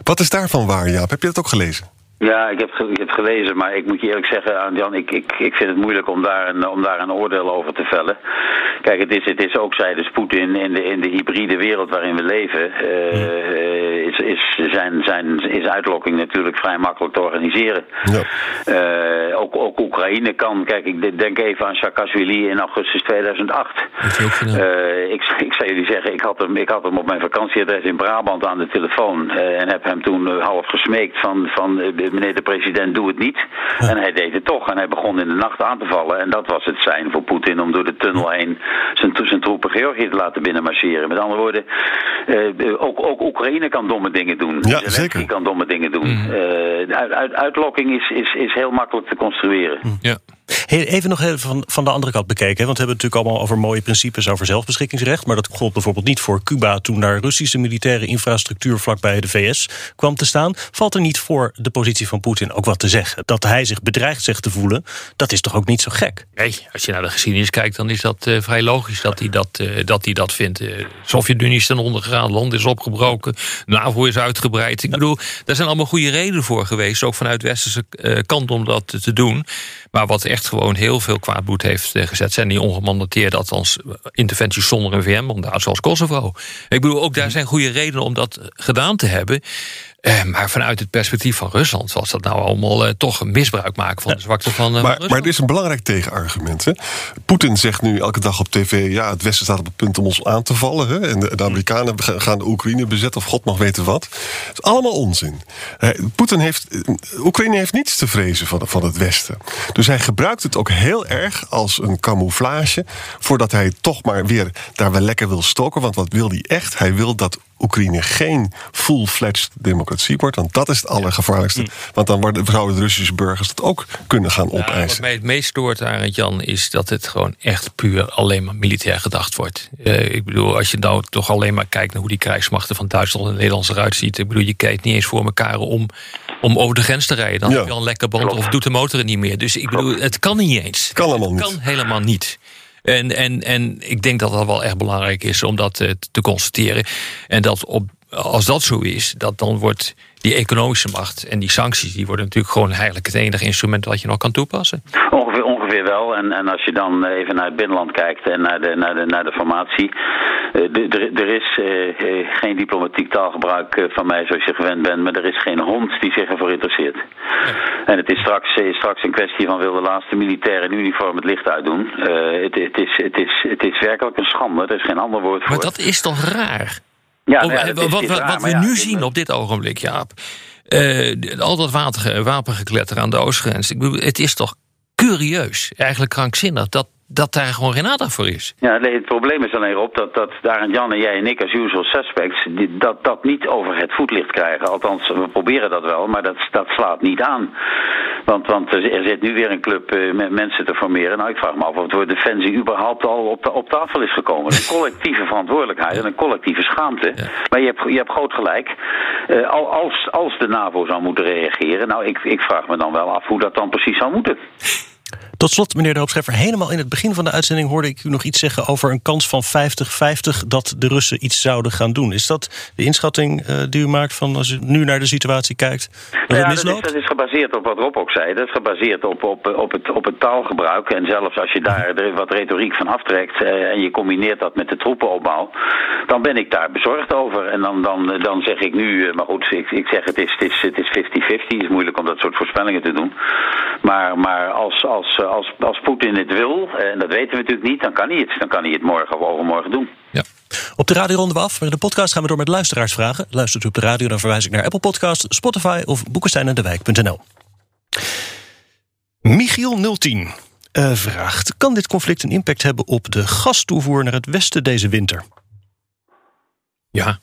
Wat 0.04 0.20
is 0.20 0.30
daarvan 0.30 0.66
waar, 0.66 0.90
Jaap? 0.90 1.10
Heb 1.10 1.22
je 1.22 1.28
dat 1.28 1.40
ook 1.40 1.48
gelezen? 1.48 1.88
Ja, 2.20 2.50
ik 2.50 2.60
heb, 2.60 2.70
ik 2.90 2.98
heb 2.98 3.10
gelezen, 3.10 3.58
maar 3.58 3.76
ik 3.76 3.86
moet 3.86 4.02
je 4.02 4.08
eerlijk 4.08 4.26
zeggen, 4.26 4.76
Jan, 4.76 4.94
ik, 4.94 5.12
ik, 5.12 5.34
ik 5.38 5.56
vind 5.56 5.70
het 5.70 5.78
moeilijk 5.78 6.10
om 6.10 6.22
daar, 6.22 6.50
een, 6.50 6.68
om 6.68 6.82
daar 6.82 7.00
een 7.00 7.12
oordeel 7.12 7.52
over 7.54 7.74
te 7.74 7.84
vellen. 7.84 8.18
Kijk, 8.82 9.00
het 9.00 9.16
is, 9.16 9.26
het 9.26 9.46
is 9.46 9.58
ook, 9.58 9.74
zei 9.74 9.96
dus 9.96 10.10
Poetin, 10.12 10.56
in 10.56 10.74
de, 10.74 10.84
in 10.84 11.02
de 11.02 11.10
hybride 11.10 11.58
wereld 11.58 11.90
waarin 11.90 12.16
we 12.16 12.24
leven, 12.24 12.74
eh, 12.74 14.08
is, 14.08 14.18
is, 14.18 14.60
zijn, 14.72 15.04
zijn, 15.04 15.40
is 15.40 15.68
uitlokking 15.68 16.18
natuurlijk 16.18 16.58
vrij 16.58 16.78
makkelijk 16.78 17.14
te 17.14 17.22
organiseren. 17.22 17.86
Ja. 18.04 18.22
Eh, 18.66 19.40
ook, 19.42 19.56
ook 19.56 19.80
Oekraïne 19.80 20.34
kan, 20.34 20.64
kijk, 20.66 20.86
ik 20.86 21.20
denk 21.20 21.40
even 21.40 21.68
aan 21.68 21.76
Saakashvili 21.76 22.50
in 22.50 22.60
augustus 22.60 23.02
2008. 23.02 23.86
Heeft 23.92 24.18
hij 24.18 24.26
ook 24.26 24.32
gedaan. 24.32 24.60
Eh, 24.60 25.12
ik, 25.12 25.24
ik 25.38 25.54
zou 25.54 25.70
jullie 25.70 25.92
zeggen, 25.92 26.14
ik 26.14 26.22
had, 26.22 26.38
hem, 26.38 26.58
ik 26.58 26.70
had 26.70 26.84
hem 26.84 26.98
op 26.98 27.06
mijn 27.06 27.22
vakantieadres 27.22 27.84
in 27.84 27.96
Brabant 27.96 28.46
aan 28.46 28.58
de 28.58 28.68
telefoon. 28.68 29.30
eh, 29.30 29.62
en 29.62 29.70
heb 29.70 29.84
hem 29.84 30.04
toen 30.04 30.28
eh, 30.28 30.46
half 30.46 30.68
gesmeekt 30.68 31.20
van, 31.20 31.50
van 31.54 31.80
eh, 31.80 32.09
meneer 32.14 32.36
de 32.36 32.42
president, 32.42 32.96
doe 32.96 33.08
het 33.08 33.20
niet. 33.20 33.38
En 33.78 33.98
hij 33.98 34.12
deed 34.12 34.34
het 34.34 34.46
toch. 34.46 34.70
En 34.70 34.78
hij 34.78 34.88
begon 34.88 35.20
in 35.20 35.28
de 35.28 35.34
nacht 35.34 35.62
aan 35.62 35.80
te 35.80 35.86
vallen. 35.86 36.20
En 36.20 36.30
dat 36.30 36.48
was 36.48 36.66
het 36.66 36.82
zijn 36.82 37.12
voor 37.12 37.22
Poetin 37.22 37.62
om 37.62 37.72
door 37.72 37.86
de 37.86 37.96
tunnel 37.96 38.30
heen 38.30 38.58
zijn, 38.94 39.42
troepen 39.42 39.70
Georgië 39.70 40.10
te 40.10 40.16
laten 40.16 40.42
binnenmarcheren. 40.42 41.10
Met 41.10 41.20
andere 41.20 41.42
woorden, 41.42 41.66
eh, 42.26 42.82
ook, 42.82 43.06
ook 43.06 43.22
Oekraïne 43.22 43.70
kan 43.70 43.88
domme 43.88 44.12
dingen 44.12 44.38
doen. 44.38 44.58
Zelensky 44.62 44.90
zeker. 44.90 45.26
kan 45.26 45.44
domme 45.44 45.66
dingen 45.66 45.92
doen. 45.92 46.08
Mhm. 46.08 46.32
Eh, 46.32 46.98
uit, 46.98 47.12
uit, 47.12 47.34
uitlokking 47.34 48.02
is, 48.02 48.10
is, 48.10 48.34
is 48.34 48.54
heel 48.54 48.72
makkelijk 48.72 49.08
te 49.08 49.16
construeren. 49.16 49.80
Ja. 50.02 50.18
Even 50.68 51.10
nog 51.10 51.22
even 51.22 51.40
van, 51.40 51.64
van 51.68 51.84
de 51.84 51.90
andere 51.90 52.12
kant 52.12 52.28
bekeken. 52.28 52.66
Want 52.66 52.78
we 52.78 52.84
hebben 52.84 52.96
het 52.96 53.04
natuurlijk 53.04 53.16
allemaal 53.16 53.42
over 53.42 53.58
mooie 53.58 53.82
principes 53.82 54.28
over 54.28 54.46
zelfbeschikkingsrecht. 54.46 55.26
Maar 55.26 55.36
dat 55.36 55.48
gold 55.52 55.74
bijvoorbeeld 55.74 56.06
niet 56.06 56.20
voor 56.20 56.44
Cuba 56.44 56.80
toen 56.80 57.00
daar 57.00 57.20
Russische 57.20 57.58
militaire 57.58 58.06
infrastructuur 58.06 58.80
vlakbij 58.80 59.20
de 59.20 59.28
VS 59.28 59.70
kwam 59.96 60.16
te 60.16 60.26
staan. 60.26 60.54
Valt 60.72 60.96
er 60.96 61.02
niet 61.02 61.20
voor 61.20 61.52
de 61.56 61.70
positie 61.70 62.08
van 62.08 62.20
Poetin 62.20 62.52
ook 62.52 62.66
wat 62.66 62.80
te 62.80 62.88
zeggen? 62.88 63.24
Dat 63.26 63.44
hij 63.44 63.66
zich 63.66 63.82
bedreigd 63.82 64.24
zegt 64.24 64.44
te 64.44 64.50
voelen, 64.50 64.86
dat 65.16 65.32
is 65.32 65.42
toch 65.42 65.56
ook 65.56 65.66
niet 65.66 65.82
zo 65.82 65.92
gek? 65.92 66.26
Nee, 66.36 66.68
als 66.74 66.86
je 66.86 66.92
naar 66.92 67.02
de 67.02 67.10
geschiedenis 67.10 67.50
kijkt, 67.50 67.76
dan 67.76 67.90
is 67.90 68.02
dat 68.02 68.28
eh, 68.28 68.42
vrij 68.42 68.62
logisch 68.62 69.02
dat 69.02 69.20
hij 69.20 69.30
dat, 69.30 69.48
eh, 69.52 69.86
dat, 69.86 70.06
hij 70.06 70.14
dat 70.14 70.34
vindt. 70.34 70.58
De 70.58 70.88
Sovjet-Unie 71.06 71.58
is 71.58 71.66
ten 71.66 71.78
onder 71.78 72.02
gegaan, 72.02 72.32
land 72.32 72.54
is 72.54 72.66
opgebroken, 72.66 73.36
NAVO 73.66 74.06
is 74.06 74.18
uitgebreid. 74.18 74.84
Ik 74.84 74.92
bedoel, 74.92 75.18
daar 75.46 75.56
zijn 75.56 75.68
allemaal 75.68 75.86
goede 75.86 76.10
redenen 76.10 76.44
voor 76.44 76.66
geweest, 76.66 77.04
ook 77.04 77.16
vanuit 77.16 77.42
westerse 77.42 77.84
eh, 77.90 78.20
kant 78.26 78.52
om 78.52 78.66
dat 78.66 79.02
te 79.04 79.14
doen. 79.14 79.46
Maar 79.92 80.08
wat 80.08 80.26
echt 80.26 80.39
gewoon 80.48 80.76
heel 80.76 81.00
veel 81.00 81.20
kwaadboet 81.20 81.62
heeft 81.62 81.96
eh, 81.96 82.08
gezet, 82.08 82.34
zijn 82.34 82.48
die 82.48 82.62
ongemandateerde, 82.62 83.38
althans 83.38 83.78
eh, 83.78 83.94
interventies 84.12 84.68
zonder 84.68 84.94
een 84.94 85.04
VM-mandaat, 85.04 85.62
zoals 85.62 85.80
Kosovo. 85.80 86.32
Ik 86.70 86.82
bedoel, 86.82 87.04
ook 87.04 87.14
daar 87.14 87.32
zijn 87.32 87.46
goede 87.46 87.70
redenen 87.70 88.04
om 88.04 88.14
dat 88.14 88.40
gedaan 88.54 88.96
te 88.96 89.06
hebben. 89.06 89.42
Eh, 90.02 90.24
maar 90.24 90.50
vanuit 90.50 90.80
het 90.80 90.90
perspectief 90.90 91.38
van 91.38 91.50
Rusland 91.52 91.92
was 91.94 92.10
dat 92.10 92.24
nou 92.24 92.42
allemaal 92.42 92.86
eh, 92.88 92.94
toch 92.98 93.20
een 93.20 93.32
misbruik 93.32 93.76
maken 93.76 94.02
van 94.02 94.14
de 94.14 94.20
zwakte 94.22 94.52
van, 94.52 94.76
eh, 94.76 94.82
Maar, 94.82 94.92
Rusland. 94.92 95.10
maar 95.12 95.20
er 95.22 95.28
is 95.28 95.38
een 95.38 95.46
belangrijk 95.46 95.82
tegenargument. 95.82 96.66
Hè? 96.66 96.72
Poetin 97.26 97.58
zegt 97.58 97.82
nu 97.82 98.00
elke 98.00 98.20
dag 98.20 98.40
op 98.40 98.48
tv... 98.50 98.92
ja, 98.92 99.10
het 99.10 99.22
Westen 99.22 99.46
staat 99.46 99.60
op 99.60 99.66
het 99.66 99.76
punt 99.76 99.98
om 99.98 100.06
ons 100.06 100.24
aan 100.24 100.44
te 100.44 100.54
vallen. 100.54 100.88
Hè? 100.88 101.10
En 101.10 101.20
de, 101.20 101.36
de 101.36 101.44
Amerikanen 101.44 102.02
ga- 102.04 102.20
gaan 102.20 102.38
de 102.38 102.46
Oekraïne 102.46 102.86
bezetten... 102.86 103.22
of 103.22 103.28
god 103.28 103.46
mag 103.46 103.58
weten 103.58 103.84
wat. 103.84 104.02
Dat 104.48 104.54
is 104.54 104.62
allemaal 104.62 104.92
onzin. 104.92 105.42
Poetin 106.16 106.40
heeft... 106.40 106.68
eh, 106.68 107.20
Oekraïne 107.26 107.58
heeft 107.58 107.74
niets 107.74 107.96
te 107.96 108.08
vrezen 108.08 108.48
van, 108.48 108.62
van 108.68 108.84
het 108.84 108.98
Westen. 108.98 109.38
Dus 109.74 109.88
hij 109.88 110.00
gebruikt 110.00 110.44
het 110.44 110.56
ook 110.58 110.70
heel 110.70 111.06
erg 111.08 111.46
als 111.50 111.82
een 111.82 112.00
camouflage... 112.00 112.86
voordat 113.20 113.52
hij 113.52 113.74
toch 113.82 114.04
maar 114.04 114.26
weer 114.26 114.52
daar 114.74 114.92
wel 114.92 115.02
lekker 115.02 115.30
wil 115.30 115.42
stoken. 115.42 115.82
Want 115.82 115.96
wat 115.96 116.14
wil 116.14 116.30
hij 116.30 116.44
echt? 116.48 116.78
Hij 116.78 116.94
wil 116.94 117.16
dat 117.16 117.38
Oekraïne 117.60 118.02
geen 118.02 118.52
full-fledged 118.72 119.50
democratie 119.54 119.88
wordt. 120.18 120.36
Want 120.36 120.54
dat 120.54 120.70
is 120.70 120.78
het 120.82 120.88
allergevaarlijkste. 120.90 121.66
Want 121.94 122.08
dan 122.08 122.22
worden, 122.22 122.46
zouden 122.46 122.76
de 122.76 122.82
Russische 122.82 123.14
burgers 123.14 123.48
dat 123.48 123.62
ook 123.62 123.86
kunnen 124.08 124.32
gaan 124.32 124.46
Ja, 124.46 124.52
wat 124.52 124.62
opeisen. 124.62 125.02
mij 125.02 125.12
het 125.12 125.24
meest 125.24 125.50
stoort, 125.50 125.82
Arend 125.82 126.16
Jan, 126.16 126.42
is 126.42 126.70
dat 126.70 126.90
het 126.90 127.08
gewoon 127.08 127.36
echt 127.42 127.76
puur 127.76 128.10
alleen 128.10 128.44
maar 128.44 128.56
militair 128.56 129.00
gedacht 129.00 129.36
wordt. 129.36 129.70
Eh, 129.84 130.14
ik 130.14 130.24
bedoel, 130.24 130.58
als 130.58 130.72
je 130.72 130.78
nou 130.78 131.04
toch 131.10 131.30
alleen 131.30 131.54
maar 131.54 131.66
kijkt 131.66 131.92
naar 131.92 132.00
hoe 132.02 132.10
die 132.10 132.18
krijgsmachten 132.18 132.76
van 132.76 132.88
Duitsland 132.88 133.28
en 133.28 133.34
Nederland 133.36 133.70
eruit 133.70 133.96
ziet. 133.96 134.18
Ik 134.18 134.28
bedoel, 134.28 134.44
je 134.44 134.54
kijkt 134.54 134.84
niet 134.84 134.94
eens 134.96 135.06
voor 135.06 135.24
elkaar 135.26 135.58
om, 135.58 135.86
om 136.42 136.58
over 136.60 136.76
de 136.76 136.84
grens 136.84 137.06
te 137.06 137.14
rijden. 137.14 137.40
Dan 137.40 137.50
Ja. 137.50 137.56
heb 137.58 137.66
je 137.66 137.72
al 137.72 137.78
een 137.78 137.84
lekker 137.84 138.08
band 138.08 138.32
of 138.32 138.48
doet 138.48 138.64
de 138.64 138.70
motor 138.70 138.98
het 139.00 139.08
niet 139.08 139.18
meer. 139.18 139.38
Dus 139.38 139.56
ik 139.56 139.70
bedoel, 139.70 139.96
het 139.96 140.20
kan 140.20 140.38
niet 140.38 140.64
eens. 140.64 140.90
Kan 140.94 141.10
allemaal 141.10 141.32
niet. 141.32 141.40
Het 141.40 141.50
kan 141.50 141.60
helemaal 141.60 142.00
niet. 142.00 142.40
En, 142.84 143.16
en, 143.16 143.44
en 143.44 143.76
ik 143.90 144.02
denk 144.02 144.20
dat 144.20 144.32
dat 144.32 144.46
wel 144.46 144.64
echt 144.64 144.78
belangrijk 144.78 145.24
is 145.24 145.44
om 145.44 145.56
dat 145.56 145.80
eh, 145.80 145.92
te 146.12 146.22
constateren. 146.22 146.86
En 147.28 147.42
dat 147.42 147.66
op, 147.66 147.90
als 148.10 148.46
dat 148.46 148.62
zo 148.62 148.80
is, 148.80 149.12
dat 149.18 149.38
dan 149.38 149.58
wordt 149.58 149.96
die 150.22 150.36
economische 150.36 150.90
macht 150.92 151.28
en 151.28 151.40
die 151.40 151.50
sancties, 151.52 151.94
die 151.94 152.06
worden 152.06 152.26
natuurlijk 152.26 152.54
gewoon 152.54 152.72
eigenlijk 152.72 153.06
het 153.06 153.16
enige 153.16 153.46
instrument 153.46 153.86
wat 153.86 154.02
je 154.02 154.08
nog 154.08 154.18
kan 154.18 154.32
toepassen. 154.32 154.84
Ongeveer, 155.12 155.44
ongeveer 155.44 155.84
wel. 155.84 156.16
En, 156.16 156.32
en 156.32 156.48
als 156.48 156.64
je 156.66 156.72
dan 156.72 157.06
even 157.06 157.36
naar 157.36 157.46
het 157.46 157.56
binnenland 157.56 157.92
kijkt 157.92 158.30
en 158.30 158.42
naar 158.42 158.62
de, 158.62 158.76
naar 158.76 158.96
de, 158.96 159.06
naar 159.06 159.24
de 159.24 159.32
formatie. 159.32 159.92
eh, 160.54 161.20
Er 161.24 161.28
is 161.36 161.58
eh, 161.58 161.90
eh, 161.90 162.28
geen 162.42 162.56
diplomatiek 162.58 163.12
taalgebruik 163.14 163.76
eh, 163.76 163.84
van 163.90 164.06
mij 164.06 164.26
zoals 164.26 164.46
je 164.46 164.54
gewend 164.54 164.82
bent. 164.82 165.04
Maar 165.04 165.14
er 165.14 165.26
is 165.26 165.42
geen 165.42 165.60
hond 165.60 165.92
die 166.02 166.12
zich 166.12 166.30
ervoor 166.30 166.52
interesseert. 166.52 166.98
En 167.86 167.98
het 167.98 168.12
is 168.12 168.20
straks, 168.20 168.56
eh, 168.56 168.74
straks 168.74 169.04
een 169.04 169.12
kwestie 169.12 169.48
van 169.48 169.58
wil 169.58 169.74
de 169.74 169.82
laatste 169.82 170.16
militair 170.16 170.64
in 170.64 170.74
uniform 170.74 171.16
het 171.16 171.26
licht 171.26 171.50
uitdoen. 171.50 171.92
Eh, 171.92 172.42
het, 172.44 172.56
het, 172.56 172.78
is, 172.78 172.94
het, 173.04 173.18
is, 173.18 173.46
het 173.50 173.64
is 173.64 173.80
werkelijk 173.80 174.18
een 174.18 174.24
schande. 174.34 174.66
Er 174.66 174.76
is 174.76 174.84
geen 174.86 174.98
ander 175.00 175.22
woord 175.22 175.42
voor. 175.42 175.50
Maar 175.50 175.60
dat 175.64 175.78
is 175.78 176.02
toch 176.02 176.20
raar? 176.24 176.80
Ja, 177.30 177.42
is- 177.64 177.74
wat, 177.74 177.90
wat, 177.90 178.18
raar, 178.18 178.28
wat 178.28 178.42
we 178.42 178.50
ja, 178.50 178.60
nu 178.60 178.76
zien 178.78 179.04
op 179.04 179.14
dit 179.14 179.32
ogenblik, 179.32 179.78
Jaap. 179.78 180.14
eh, 180.66 181.40
al 181.40 181.56
dat 181.56 181.72
water, 181.72 182.24
wapengekletter 182.24 183.00
aan 183.00 183.10
de 183.10 183.18
oostgrens. 183.18 183.72
Ik 183.72 183.80
bedoel, 183.80 184.00
het 184.00 184.20
is 184.20 184.34
toch 184.34 184.56
curieus, 184.96 185.72
eigenlijk 185.76 186.12
krankzinnig, 186.12 186.70
dat, 186.70 186.88
dat 187.12 187.34
daar 187.34 187.46
gewoon 187.46 187.74
geen 187.74 187.88
aandacht 187.88 188.14
voor 188.16 188.28
is. 188.28 188.54
Ja, 188.60 188.78
nee, 188.78 188.94
het 188.94 189.06
probleem 189.06 189.44
is 189.44 189.54
alleen 189.54 189.78
op 189.78 189.96
dat, 189.96 190.14
dat 190.14 190.32
daar 190.42 190.60
en 190.62 190.72
Jan 190.72 190.92
en 190.94 191.00
jij 191.00 191.18
en 191.18 191.28
ik 191.28 191.42
als 191.42 191.54
usual 191.54 191.84
suspects 191.84 192.48
die- 192.50 192.78
dat, 192.78 193.04
dat 193.04 193.24
niet 193.24 193.48
over 193.48 193.76
het 193.78 193.94
voetlicht 193.94 194.32
krijgen. 194.32 194.68
Althans, 194.68 195.08
we 195.08 195.28
proberen 195.28 195.70
dat 195.70 195.84
wel, 195.84 196.08
maar 196.08 196.24
dat, 196.24 196.36
dat 196.52 196.68
slaat 196.68 197.02
niet 197.02 197.22
aan. 197.22 197.54
Want, 198.26 198.48
want 198.48 198.74
er 198.74 198.82
zit 199.04 199.22
nu 199.22 199.34
weer 199.34 199.52
een 199.52 199.62
club 199.62 199.92
eh, 199.92 200.14
met 200.14 200.32
mensen 200.32 200.66
te 200.66 200.76
formeren. 200.76 201.18
Nou, 201.18 201.30
ik 201.30 201.38
vraag 201.38 201.56
me 201.56 201.64
af 201.66 201.76
of 201.76 201.84
het 201.84 201.92
woord 201.94 202.10
defensie 202.10 202.54
überhaupt 202.58 203.06
al 203.06 203.18
op, 203.30 203.44
ta- 203.44 203.50
op 203.52 203.70
tafel 203.70 204.02
is 204.02 204.14
gekomen. 204.14 204.54
Een 204.54 204.76
collectieve 204.78 205.26
verantwoordelijkheid 205.26 205.98
en 205.98 206.06
een 206.06 206.16
collectieve 206.16 206.62
schaamte. 206.62 207.14
Maar 207.50 207.60
je 207.60 207.66
hebt, 207.66 207.82
je 207.88 207.98
hebt 207.98 208.12
groot 208.12 208.34
gelijk. 208.34 208.76
Eh, 209.28 209.50
al- 209.50 209.72
als, 209.74 210.08
als 210.12 210.38
de 210.40 210.48
NAVO 210.48 210.86
zou 210.86 211.02
moeten 211.02 211.24
reageren, 211.26 211.88
nou, 211.88 212.06
ik, 212.06 212.20
ik 212.24 212.42
vraag 212.42 212.68
me 212.68 212.78
dan 212.78 212.92
wel 212.92 213.16
af 213.16 213.26
hoe 213.28 213.40
dat 213.40 213.56
dan 213.56 213.70
precies 213.70 213.98
zou 213.98 214.12
moeten. 214.14 214.38
Tot 215.40 215.52
slot, 215.52 215.76
meneer 215.76 215.94
de 215.94 216.00
Hoopscheffer, 216.00 216.34
helemaal 216.34 216.72
in 216.72 216.78
het 216.78 216.90
begin 216.90 217.14
van 217.14 217.24
de 217.24 217.32
uitzending 217.32 217.70
hoorde 217.70 217.88
ik 217.88 218.04
u 218.04 218.10
nog 218.10 218.24
iets 218.24 218.40
zeggen 218.40 218.68
over 218.68 218.92
een 218.92 219.02
kans 219.02 219.30
van 219.30 219.44
50-50 219.44 220.48
dat 220.48 220.76
de 220.78 220.88
Russen 220.88 221.24
iets 221.26 221.42
zouden 221.42 221.72
gaan 221.72 221.94
doen. 221.94 222.14
Is 222.14 222.28
dat 222.28 222.72
de 222.76 222.84
inschatting 222.84 223.42
eh, 223.42 223.56
die 223.70 223.82
u 223.82 223.88
maakt 223.88 224.16
van 224.16 224.36
als 224.36 224.50
u 224.52 224.58
nu 224.62 224.84
naar 224.84 225.00
de 225.00 225.06
situatie 225.06 225.56
kijkt? 225.56 226.10
Dat 226.28 226.38
ja, 226.38 226.44
dat 226.44 226.54
is, 226.54 226.62
dat 226.62 226.96
is 226.96 227.06
gebaseerd 227.06 227.56
op 227.56 227.66
wat 227.66 227.78
Rob 227.78 227.98
ook 227.98 228.12
zei. 228.12 228.34
Dat 228.34 228.48
is 228.48 228.52
gebaseerd 228.52 229.04
op, 229.04 229.24
op, 229.24 229.48
op, 229.48 229.72
het, 229.72 229.92
op 229.92 230.06
het 230.06 230.20
taalgebruik. 230.20 230.90
En 230.90 231.06
zelfs 231.06 231.38
als 231.38 231.52
je 231.52 231.62
daar 231.62 232.14
wat 232.16 232.34
retoriek 232.34 232.76
van 232.76 232.88
aftrekt 232.88 233.44
eh, 233.44 233.72
en 233.72 233.82
je 233.82 233.92
combineert 233.92 234.40
dat 234.40 234.56
met 234.56 234.70
de 234.70 234.78
troepenopbouw, 234.78 235.50
dan 236.08 236.22
ben 236.22 236.38
ik 236.38 236.52
daar 236.52 236.72
bezorgd 236.72 237.14
over. 237.14 237.46
En 237.46 237.62
dan, 237.62 237.82
dan, 237.82 238.20
dan 238.22 238.42
zeg 238.42 238.60
ik 238.60 238.74
nu, 238.74 239.08
eh, 239.08 239.14
maar 239.14 239.26
goed, 239.26 239.52
ik, 239.52 239.72
ik 239.72 239.88
zeg 239.88 240.04
het 240.04 240.18
is 240.18 240.34
50-50. 240.34 240.38
Het 240.38 240.52
is, 240.52 240.62
het 240.62 240.78
is 240.78 240.90
50-50. 240.90 241.48
Het 241.48 241.64
is 241.64 241.70
moeilijk 241.70 242.00
om 242.00 242.06
dat 242.06 242.20
soort 242.20 242.36
voorspellingen 242.36 242.82
te 242.82 242.94
doen. 242.94 243.14
Maar, 243.82 244.18
maar 244.18 244.48
als, 244.52 244.86
als, 244.86 245.28
als, 245.30 245.54
als 245.60 245.80
Poetin 245.80 246.16
het 246.16 246.32
wil, 246.34 246.68
eh, 246.68 246.92
en 246.92 247.00
dat 247.00 247.10
weten 247.10 247.30
we 247.30 247.36
natuurlijk 247.36 247.68
niet, 247.68 247.82
dan 247.82 247.94
kan 247.94 248.10
hij 248.10 248.18
het. 248.18 248.36
Dan 248.40 248.48
kan 248.48 248.64
hij 248.64 248.72
het 248.72 248.82
morgen 248.82 249.20
of 249.20 249.28
overmorgen 249.28 249.72
doen. 249.72 249.90
Ja. 250.12 250.24
Op 250.76 250.88
de 250.88 250.94
radio 250.94 251.16
ronden 251.16 251.36
we 251.36 251.44
af. 251.44 251.60
Maar 251.60 251.70
in 251.70 251.76
de 251.76 251.86
podcast 251.88 252.14
gaan 252.14 252.22
we 252.22 252.28
door 252.28 252.38
met 252.38 252.48
luisteraarsvragen. 252.48 253.26
Luistert 253.30 253.64
u 253.64 253.68
op 253.68 253.74
de 253.74 253.82
radio, 253.82 254.08
dan 254.08 254.20
verwijs 254.20 254.46
ik 254.46 254.52
naar 254.52 254.64
Apple 254.64 254.80
Podcast, 254.80 255.26
Spotify 255.30 255.82
of 255.86 256.04
boekensteinendewijk.nl. 256.04 257.20
Michiel 259.22 259.96
010 259.98 260.28
eh, 260.72 260.92
vraagt: 260.92 261.58
Kan 261.58 261.74
dit 261.74 261.88
conflict 261.88 262.24
een 262.24 262.32
impact 262.32 262.64
hebben 262.64 262.88
op 262.88 263.12
de 263.12 263.28
gastoevoer 263.28 264.04
naar 264.04 264.14
het 264.14 264.26
westen 264.26 264.64
deze 264.64 264.90
winter? 264.90 265.24
Ja, 266.92 267.20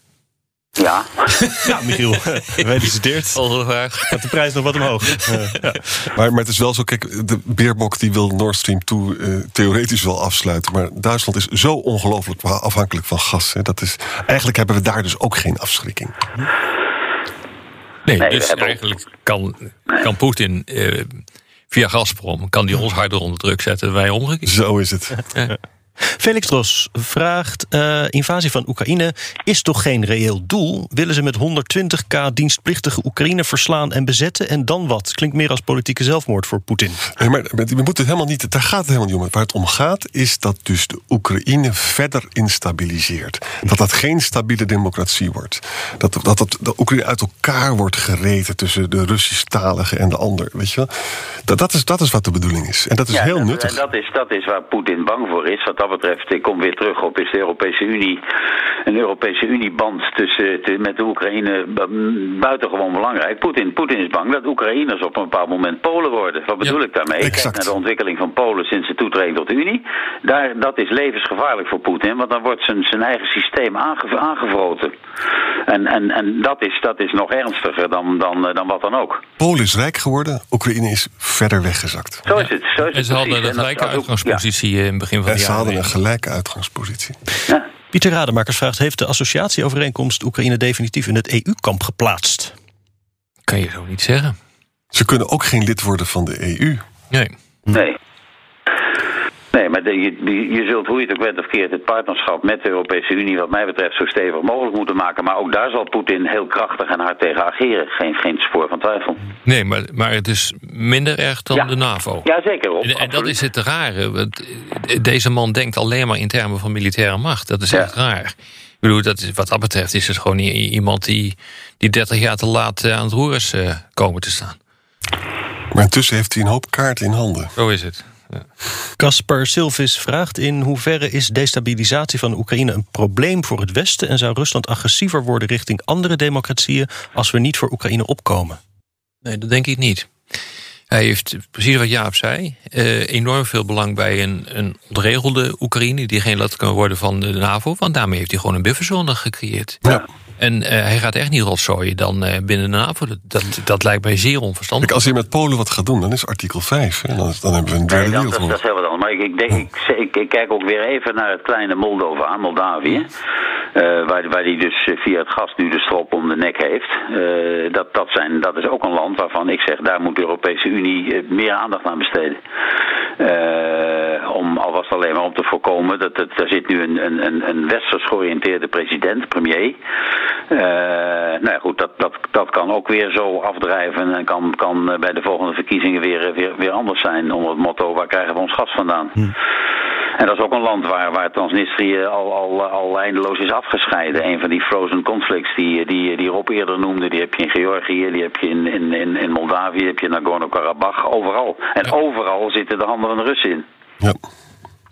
Ja, 0.76 1.04
Ja, 1.66 1.80
Michiel, 1.82 2.12
gefeliciteerd. 2.22 3.28
volgende 3.28 3.64
vraag. 3.64 3.98
Gaat 3.98 4.22
de 4.22 4.28
prijs 4.28 4.52
nog 4.54 4.64
wat 4.64 4.74
omhoog? 4.74 5.04
Ja. 5.60 5.74
Maar, 6.16 6.30
maar 6.30 6.40
het 6.40 6.48
is 6.48 6.58
wel 6.58 6.74
zo, 6.74 6.82
kijk, 6.82 7.28
de 7.28 7.38
Beerbok 7.44 7.98
die 7.98 8.12
wil 8.12 8.28
Nord 8.28 8.56
Stream 8.56 8.84
2 8.84 8.98
eh, 9.18 9.34
theoretisch 9.52 10.02
wel 10.02 10.22
afsluiten. 10.22 10.72
Maar 10.72 10.88
Duitsland 10.92 11.38
is 11.38 11.60
zo 11.60 11.72
ongelooflijk 11.74 12.42
afhankelijk 12.42 13.06
van 13.06 13.18
gas. 13.18 13.52
Hè, 13.52 13.62
dat 13.62 13.80
is, 13.80 13.96
eigenlijk 14.26 14.56
hebben 14.56 14.76
we 14.76 14.82
daar 14.82 15.02
dus 15.02 15.18
ook 15.18 15.36
geen 15.36 15.58
afschrikking. 15.58 16.10
Nee, 18.04 18.28
dus 18.28 18.54
eigenlijk 18.54 19.06
kan, 19.22 19.56
kan 20.02 20.16
Poetin 20.16 20.62
eh, 20.64 21.04
via 21.68 21.88
Gazprom... 21.88 22.48
kan 22.48 22.66
die 22.66 22.78
ons 22.78 22.92
harder 22.92 23.18
onder 23.18 23.38
druk 23.38 23.60
zetten 23.60 23.86
dan 23.86 23.96
wij 23.96 24.10
omgekeerd. 24.10 24.50
Zo 24.50 24.78
is 24.78 24.90
het. 24.90 25.14
Felix 25.96 26.46
Dros 26.46 26.88
vraagt: 26.92 27.66
eh, 27.68 28.04
invasie 28.10 28.50
van 28.50 28.64
Oekraïne 28.68 29.14
is 29.44 29.62
toch 29.62 29.82
geen 29.82 30.04
reëel 30.04 30.46
doel? 30.46 30.86
Willen 30.94 31.14
ze 31.14 31.22
met 31.22 31.36
120k 31.38 32.32
dienstplichtige 32.32 33.00
Oekraïne 33.04 33.44
verslaan 33.44 33.92
en 33.92 34.04
bezetten? 34.04 34.48
En 34.48 34.64
dan 34.64 34.86
wat? 34.86 35.12
Klinkt 35.14 35.36
meer 35.36 35.50
als 35.50 35.60
politieke 35.60 36.04
zelfmoord 36.04 36.46
voor 36.46 36.60
Poetin. 36.60 36.90
Nee, 37.14 37.28
maar 37.28 37.42
we 37.42 37.64
moeten 37.64 37.86
het 37.86 38.06
helemaal 38.06 38.26
niet, 38.26 38.50
daar 38.50 38.62
gaat 38.62 38.78
het 38.78 38.86
helemaal 38.86 39.08
niet 39.08 39.16
om. 39.16 39.28
Waar 39.30 39.42
het 39.42 39.52
om 39.52 39.66
gaat 39.66 40.08
is 40.10 40.38
dat 40.38 40.58
dus 40.62 40.86
de 40.86 41.00
Oekraïne 41.08 41.72
verder 41.72 42.24
instabiliseert. 42.32 43.46
Dat 43.62 43.78
dat 43.78 43.92
geen 43.92 44.20
stabiele 44.20 44.64
democratie 44.64 45.32
wordt. 45.32 45.60
Dat, 45.98 46.18
dat, 46.22 46.38
dat 46.38 46.56
de 46.60 46.74
Oekraïne 46.78 47.06
uit 47.06 47.20
elkaar 47.20 47.76
wordt 47.76 47.96
gereten 47.96 48.56
tussen 48.56 48.90
de 48.90 49.04
Russisch-talige 49.04 49.96
en 49.96 50.08
de 50.08 50.16
ander. 50.16 50.48
Weet 50.52 50.70
je 50.70 50.76
wel? 50.76 50.88
Dat, 51.44 51.58
dat, 51.58 51.72
is, 51.72 51.84
dat 51.84 52.00
is 52.00 52.10
wat 52.10 52.24
de 52.24 52.30
bedoeling 52.30 52.68
is. 52.68 52.88
En 52.88 52.96
dat 52.96 53.08
is 53.08 53.14
Ja, 53.14 53.22
heel 53.22 53.38
dat, 53.38 53.46
nuttig. 53.46 53.70
En 53.70 53.76
dat 53.76 53.94
is, 53.94 54.10
dat 54.12 54.30
is 54.30 54.44
waar 54.44 54.62
Poetin 54.62 55.04
bang 55.04 55.28
voor 55.28 55.48
is. 55.48 55.64
Wat 55.64 55.76
dat 55.88 56.00
betreft, 56.00 56.32
ik 56.32 56.42
kom 56.42 56.60
weer 56.60 56.74
terug 56.74 57.02
op, 57.02 57.18
is 57.18 57.30
de 57.30 57.38
Europese 57.38 57.84
Unie. 57.84 58.18
Een 58.84 58.96
Europese 58.98 59.46
Unieband 59.46 60.02
tussen, 60.14 60.62
te- 60.62 60.76
met 60.78 60.96
de 60.96 61.02
Oekraïne 61.02 61.64
buitengewoon 62.40 62.92
belangrijk. 62.92 63.38
Poetin, 63.38 63.72
Poetin 63.72 63.98
is 63.98 64.08
bang 64.08 64.32
dat 64.32 64.46
Oekraïners 64.46 65.02
op 65.02 65.16
een 65.16 65.22
bepaald 65.22 65.48
moment 65.48 65.80
Polen 65.80 66.10
worden. 66.10 66.42
Wat 66.46 66.58
bedoel 66.58 66.78
Ja, 66.80 66.84
ik 66.84 66.94
daarmee? 66.94 67.18
Kijk 67.30 67.42
naar 67.42 67.52
de 67.64 67.72
ontwikkeling 67.72 68.18
van 68.18 68.32
Polen 68.32 68.64
sinds 68.64 68.88
de 68.88 68.94
toetreding 68.94 69.36
tot 69.36 69.48
de 69.48 69.54
Unie. 69.54 69.82
Daar, 70.22 70.58
dat 70.58 70.78
is 70.78 70.90
levensgevaarlijk 70.90 71.68
voor 71.68 71.78
Poetin, 71.78 72.16
want 72.16 72.30
dan 72.30 72.42
wordt 72.42 72.64
zijn, 72.64 72.82
zijn 72.84 73.02
eigen 73.02 73.26
systeem 73.26 73.76
aange, 73.76 74.18
aangevroten. 74.18 74.92
En, 75.66 75.86
en, 75.86 76.10
en 76.10 76.40
dat, 76.42 76.62
is, 76.64 76.78
dat 76.80 77.00
is 77.00 77.12
nog 77.12 77.30
ernstiger 77.30 77.88
dan, 77.90 78.18
dan, 78.18 78.48
eh, 78.48 78.54
dan 78.54 78.66
wat 78.66 78.80
dan 78.80 78.94
ook. 78.94 79.22
Polen 79.36 79.62
is 79.62 79.74
rijk 79.76 79.96
geworden, 79.96 80.42
Oekraïne 80.50 80.90
is 80.90 81.08
verder 81.16 81.62
weggezakt. 81.62 82.20
Zo 82.24 82.36
is 82.36 82.48
het. 82.48 82.62
Zo 82.76 82.84
is 82.84 82.90
En 82.90 82.96
het 82.96 83.06
ze 83.06 83.12
hadden 83.12 83.28
precies. 83.32 83.48
En 83.50 83.56
dat- 83.56 83.64
gelijke 83.64 83.86
uitgangspositie 83.86 84.72
eh, 84.78 84.84
in 84.84 84.90
het 84.90 84.98
begin 84.98 85.22
van 85.22 85.30
En 85.30 85.36
de 85.36 85.42
jaren. 85.42 85.75
Een 85.76 85.84
gelijke 85.84 86.28
uitgangspositie. 86.28 87.14
Ja. 87.46 87.66
Pieter 87.90 88.10
Rademakers 88.10 88.56
vraagt: 88.56 88.78
Heeft 88.78 88.98
de 88.98 89.06
associatieovereenkomst 89.06 90.22
Oekraïne 90.22 90.56
definitief 90.56 91.06
in 91.06 91.14
het 91.14 91.28
EU-kamp 91.32 91.82
geplaatst? 91.82 92.54
Kan 93.44 93.58
je 93.58 93.70
zo 93.70 93.84
niet 93.84 94.00
zeggen. 94.00 94.36
Ze 94.88 95.04
kunnen 95.04 95.30
ook 95.30 95.44
geen 95.44 95.64
lid 95.64 95.82
worden 95.82 96.06
van 96.06 96.24
de 96.24 96.60
EU. 96.60 96.78
Nee. 97.08 97.30
Nee. 97.62 97.96
Nee, 99.56 99.68
maar 99.68 99.82
de- 99.82 100.00
je, 100.04 100.12
je- 100.56 100.66
zult 100.70 100.86
hoe 100.86 101.00
je 101.00 101.06
het 101.06 101.16
ook 101.16 101.24
bent 101.24 101.38
of 101.38 101.46
keert 101.46 101.70
het 101.70 101.84
partnerschap 101.84 102.42
met 102.42 102.62
de 102.62 102.68
Europese 102.68 103.12
Unie 103.14 103.36
wat 103.38 103.50
mij 103.50 103.66
betreft 103.66 103.96
zo 103.96 104.04
stevig 104.06 104.40
mogelijk 104.42 104.76
moeten 104.76 104.96
maken. 104.96 105.24
Maar 105.24 105.36
ook 105.36 105.52
daar 105.52 105.70
zal 105.70 105.84
Poetin 105.84 106.26
heel 106.26 106.46
krachtig 106.46 106.88
en 106.88 107.00
hard 107.00 107.20
tegen 107.20 107.44
ageren. 107.46 107.86
Geen, 107.88 108.14
geen 108.14 108.36
spoor 108.38 108.68
van 108.68 108.78
twijfel. 108.80 109.16
Nee, 109.42 109.64
maar, 109.64 109.82
maar 109.94 110.10
het 110.12 110.28
is 110.28 110.52
minder 110.70 111.18
erg 111.18 111.42
dan 111.42 111.56
Ja. 111.56 111.64
de 111.64 111.76
NAVO. 111.76 112.20
Ja, 112.24 112.40
zeker 112.44 112.70
Rob. 112.70 112.82
En, 112.84 112.90
en 112.96 113.10
dat 113.10 113.26
is 113.26 113.40
het 113.40 113.56
rare. 113.56 114.10
Want 114.10 114.44
eh, 114.86 114.98
deze 115.02 115.30
man 115.30 115.52
denkt 115.52 115.76
alleen 115.76 116.06
maar 116.06 116.18
in 116.18 116.28
termen 116.28 116.58
van 116.58 116.72
militaire 116.72 117.16
macht. 117.16 117.48
Dat 117.48 117.62
is 117.62 117.70
Ja. 117.70 117.78
echt 117.80 117.94
raar. 117.94 118.34
Ik 118.72 118.76
bedoel, 118.80 119.02
dat 119.02 119.18
is, 119.18 119.30
wat 119.34 119.48
dat 119.48 119.60
betreft 119.60 119.94
is 119.94 120.06
het 120.08 120.18
gewoon 120.18 120.38
iemand 120.38 121.04
die, 121.04 121.34
die 121.78 121.90
30 121.90 122.18
jaar 122.18 122.36
te 122.36 122.46
laat 122.46 122.84
eh, 122.84 122.96
aan 122.96 123.04
het 123.04 123.12
roer 123.12 123.34
is 123.34 123.52
eh, 123.52 123.74
komen 123.94 124.20
te 124.20 124.30
staan. 124.30 124.56
Maar 125.72 125.82
intussen 125.84 126.16
heeft 126.16 126.34
hij 126.34 126.42
een 126.42 126.48
hoop 126.48 126.70
kaarten 126.70 127.06
in 127.06 127.12
handen. 127.12 127.48
Zo 127.54 127.68
is 127.68 127.82
het. 127.82 128.04
Casper 128.96 129.46
Silvis 129.46 129.98
vraagt: 129.98 130.38
In 130.38 130.60
hoeverre 130.60 131.10
is 131.10 131.28
destabilisatie 131.28 132.18
van 132.18 132.38
Oekraïne 132.38 132.72
een 132.72 132.86
probleem 132.90 133.44
voor 133.44 133.60
het 133.60 133.72
Westen? 133.72 134.08
En 134.08 134.18
zou 134.18 134.34
Rusland 134.34 134.66
agressiever 134.66 135.22
worden 135.22 135.48
richting 135.48 135.80
andere 135.84 136.16
democratieën 136.16 136.88
als 137.14 137.30
we 137.30 137.38
niet 137.38 137.56
voor 137.56 137.70
Oekraïne 137.72 138.06
opkomen? 138.06 138.60
Nee, 139.20 139.38
dat 139.38 139.50
denk 139.50 139.66
ik 139.66 139.78
niet. 139.78 140.08
Hij 140.86 141.04
heeft, 141.04 141.36
precies 141.50 141.76
wat 141.76 141.88
Jaap 141.88 142.14
zei, 142.14 142.56
eh, 142.70 143.08
enorm 143.08 143.44
veel 143.44 143.64
belang 143.64 143.94
bij 143.94 144.22
een, 144.22 144.46
een 144.58 144.76
ontregelde 144.88 145.56
Oekraïne... 145.60 146.06
die 146.06 146.20
geen 146.20 146.38
lid 146.38 146.56
kan 146.56 146.72
worden 146.72 146.96
van 146.96 147.20
de 147.20 147.32
NAVO. 147.32 147.74
Want 147.78 147.94
daarmee 147.94 148.18
heeft 148.18 148.30
hij 148.30 148.40
gewoon 148.40 148.54
een 148.56 148.62
bufferzone 148.62 149.14
gecreëerd. 149.14 149.78
Ja. 149.80 150.06
En 150.38 150.62
eh, 150.62 150.70
hij 150.70 150.98
gaat 150.98 151.14
echt 151.14 151.30
niet 151.30 151.42
rotzooien 151.42 151.96
dan 151.96 152.24
eh, 152.24 152.38
binnen 152.42 152.70
de 152.70 152.76
NAVO. 152.76 153.06
Dat, 153.06 153.18
dat, 153.22 153.60
dat 153.64 153.84
lijkt 153.84 154.04
mij 154.04 154.16
zeer 154.16 154.40
onverstandig. 154.40 154.86
Kijk, 154.86 154.98
als 154.98 155.08
je 155.08 155.14
met 155.14 155.28
Polen 155.28 155.56
wat 155.56 155.70
gaat 155.70 155.86
doen, 155.86 156.00
dan 156.00 156.12
is 156.12 156.26
artikel 156.26 156.60
5. 156.60 157.02
Hè? 157.02 157.16
Dan, 157.16 157.32
dan 157.40 157.54
hebben 157.54 157.72
we 157.72 157.78
een 157.78 157.86
Nee, 157.86 158.10
derde 158.10 158.10
dat, 158.10 158.40
dat, 158.40 158.48
dat 158.48 158.56
is 158.56 158.62
heel 158.62 158.74
wat 158.74 158.84
anders. 158.84 159.02
Maar 159.02 159.12
ik, 159.12 159.22
ik, 159.22 159.38
denk, 159.38 159.52
ik, 159.52 159.96
ik, 159.98 160.16
ik 160.16 160.28
kijk 160.28 160.52
ook 160.52 160.62
weer 160.62 160.86
even 160.86 161.14
naar 161.14 161.30
het 161.30 161.42
kleine 161.42 161.74
Moldova, 161.74 162.36
Moldavië. 162.36 163.06
Eh, 163.76 164.06
waar, 164.06 164.28
waar 164.28 164.42
die 164.42 164.56
dus 164.58 164.84
eh, 164.84 164.96
via 164.96 165.18
het 165.18 165.28
gas 165.28 165.52
nu 165.56 165.68
de 165.68 165.78
strop 165.78 166.12
om 166.12 166.28
de 166.28 166.36
nek 166.36 166.62
heeft. 166.62 166.90
Eh, 167.10 167.72
dat, 167.72 167.94
dat, 167.94 168.08
zijn, 168.10 168.40
dat 168.40 168.56
is 168.56 168.68
ook 168.68 168.84
een 168.84 168.92
land 168.92 169.20
waarvan 169.20 169.48
ik 169.48 169.60
zeg, 169.60 169.76
daar 169.76 170.00
moet 170.00 170.16
de 170.16 170.22
Europese 170.22 170.68
Unie 170.68 171.22
meer 171.28 171.52
aandacht 171.52 171.84
aan 171.84 171.98
besteden. 171.98 172.36
Om 174.32 174.58
alvast 174.58 174.92
alleen 174.92 175.12
maar 175.12 175.24
om 175.24 175.34
te 175.34 175.44
voorkomen 175.44 175.98
dat 175.98 176.16
het, 176.16 176.40
er 176.40 176.48
zit 176.48 176.68
nu 176.68 176.82
een, 176.82 177.04
een, 177.04 177.26
een, 177.26 177.48
een 177.48 177.68
westers 177.68 178.04
georiënteerde 178.04 178.68
president, 178.68 179.28
premier. 179.28 179.74
Nou 180.48 181.50
ja, 181.50 181.58
goed, 181.58 181.78
dat, 181.78 181.90
dat, 181.96 182.14
dat 182.30 182.50
kan 182.50 182.72
ook 182.72 182.88
weer 182.88 183.10
zo 183.10 183.40
afdrijven 183.40 184.14
en 184.14 184.24
kan, 184.24 184.54
kan 184.56 184.96
bij 185.00 185.12
de 185.12 185.22
volgende 185.22 185.54
verkiezingen 185.54 186.00
weer, 186.00 186.32
weer, 186.34 186.56
weer 186.56 186.70
anders 186.70 187.00
zijn. 187.00 187.32
Onder 187.32 187.50
het 187.50 187.58
motto, 187.58 187.94
waar 187.94 188.06
krijgen 188.06 188.34
we 188.34 188.40
ons 188.40 188.54
gas 188.54 188.70
vandaan? 188.70 189.10
En 190.16 190.26
dat 190.26 190.36
is 190.38 190.44
ook 190.44 190.52
een 190.52 190.60
land 190.60 190.86
waar, 190.86 191.12
waar 191.12 191.30
Transnistrië 191.30 192.04
al, 192.04 192.34
al, 192.34 192.64
al 192.64 193.00
eindeloos 193.00 193.38
is 193.38 193.52
afgescheiden. 193.66 194.26
Een 194.26 194.40
van 194.40 194.50
die 194.50 194.60
frozen 194.60 195.02
conflicts 195.02 195.54
die, 195.56 195.86
die, 195.86 196.16
die 196.16 196.28
Rob 196.28 196.48
eerder 196.48 196.78
noemde, 196.78 197.08
die 197.08 197.20
heb 197.20 197.34
je 197.34 197.42
in 197.42 197.50
Georgië, 197.50 198.10
die 198.12 198.22
heb 198.22 198.36
je 198.36 198.48
in, 198.48 198.66
in, 198.66 198.92
in, 198.92 199.16
in 199.16 199.30
Moldavië, 199.30 199.78
die 199.78 199.86
heb 199.86 199.98
je 199.98 200.06
in 200.06 200.12
Nagorno-Karabakh, 200.12 201.04
overal. 201.14 201.56
En 201.74 201.92
overal 201.92 202.50
zitten 202.50 202.78
de 202.78 202.84
handen 202.84 203.08
van 203.08 203.18
de 203.18 203.24
Russen 203.24 203.50
in. 203.50 203.64
Ja. 203.98 204.14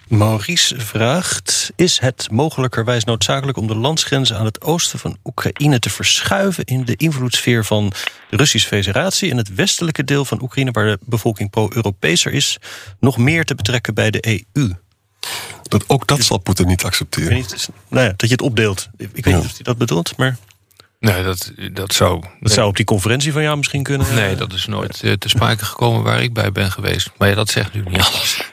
Maurice 0.09 0.81
vraagt: 0.81 1.73
Is 1.77 1.99
het 1.99 2.29
mogelijkerwijs 2.31 3.05
noodzakelijk 3.05 3.59
om 3.59 3.67
de 3.67 3.77
landsgrenzen 3.77 4.37
aan 4.37 4.45
het 4.45 4.63
oosten 4.63 4.99
van 4.99 5.17
Oekraïne 5.25 5.79
te 5.79 5.91
verschuiven 5.91 6.65
in 6.65 6.85
de 6.85 6.97
invloedssfeer 6.97 7.65
van 7.65 7.93
de 8.31 8.37
Russische 8.37 8.69
Federatie 8.69 9.31
en 9.31 9.37
het 9.37 9.55
westelijke 9.55 10.05
deel 10.05 10.25
van 10.25 10.43
Oekraïne, 10.43 10.71
waar 10.71 10.87
de 10.87 10.99
bevolking 11.05 11.51
pro-Europeeser 11.51 12.33
is, 12.33 12.59
nog 13.01 13.19
meer 13.19 13.45
te 13.45 13.55
betrekken 13.55 13.95
bij 13.95 14.11
de 14.11 14.43
EU? 14.53 14.84
Dat, 15.63 15.85
ook 15.87 16.07
dat 16.07 16.23
zal 16.23 16.39
Poetin 16.39 16.67
niet 16.67 16.85
accepteren. 16.85 17.35
niet, 17.35 17.69
nou 17.89 18.05
ja, 18.07 18.13
dat 18.17 18.29
je 18.29 18.35
het 18.35 18.43
opdeelt. 18.43 18.89
Ik 18.97 19.09
weet 19.15 19.25
Ja. 19.25 19.37
niet 19.37 19.45
of 19.45 19.53
hij 19.53 19.63
dat 19.63 19.79
bedoelt, 19.79 20.17
maar 20.17 20.37
Nee, 21.01 21.23
dat, 21.23 21.53
dat 21.73 21.93
zou... 21.95 22.23
dat 22.41 22.53
zou 22.53 22.69
op 22.69 22.77
die 22.77 22.85
conferentie 22.85 23.33
van 23.33 23.43
jou 23.43 23.57
misschien 23.57 23.83
kunnen. 23.83 24.15
Nee, 24.15 24.35
dat 24.37 24.53
is 24.53 24.67
nooit 24.67 25.03
eh, 25.03 25.13
te 25.13 25.29
sprake 25.29 25.65
gekomen 25.65 26.03
waar 26.03 26.23
ik 26.23 26.33
bij 26.33 26.53
ben 26.53 26.71
geweest. 26.71 27.11
Maar 27.19 27.29
ja, 27.29 27.35
dat 27.35 27.49
zegt 27.49 27.73
nu 27.75 27.83
niet 27.89 28.01
alles. 28.01 28.49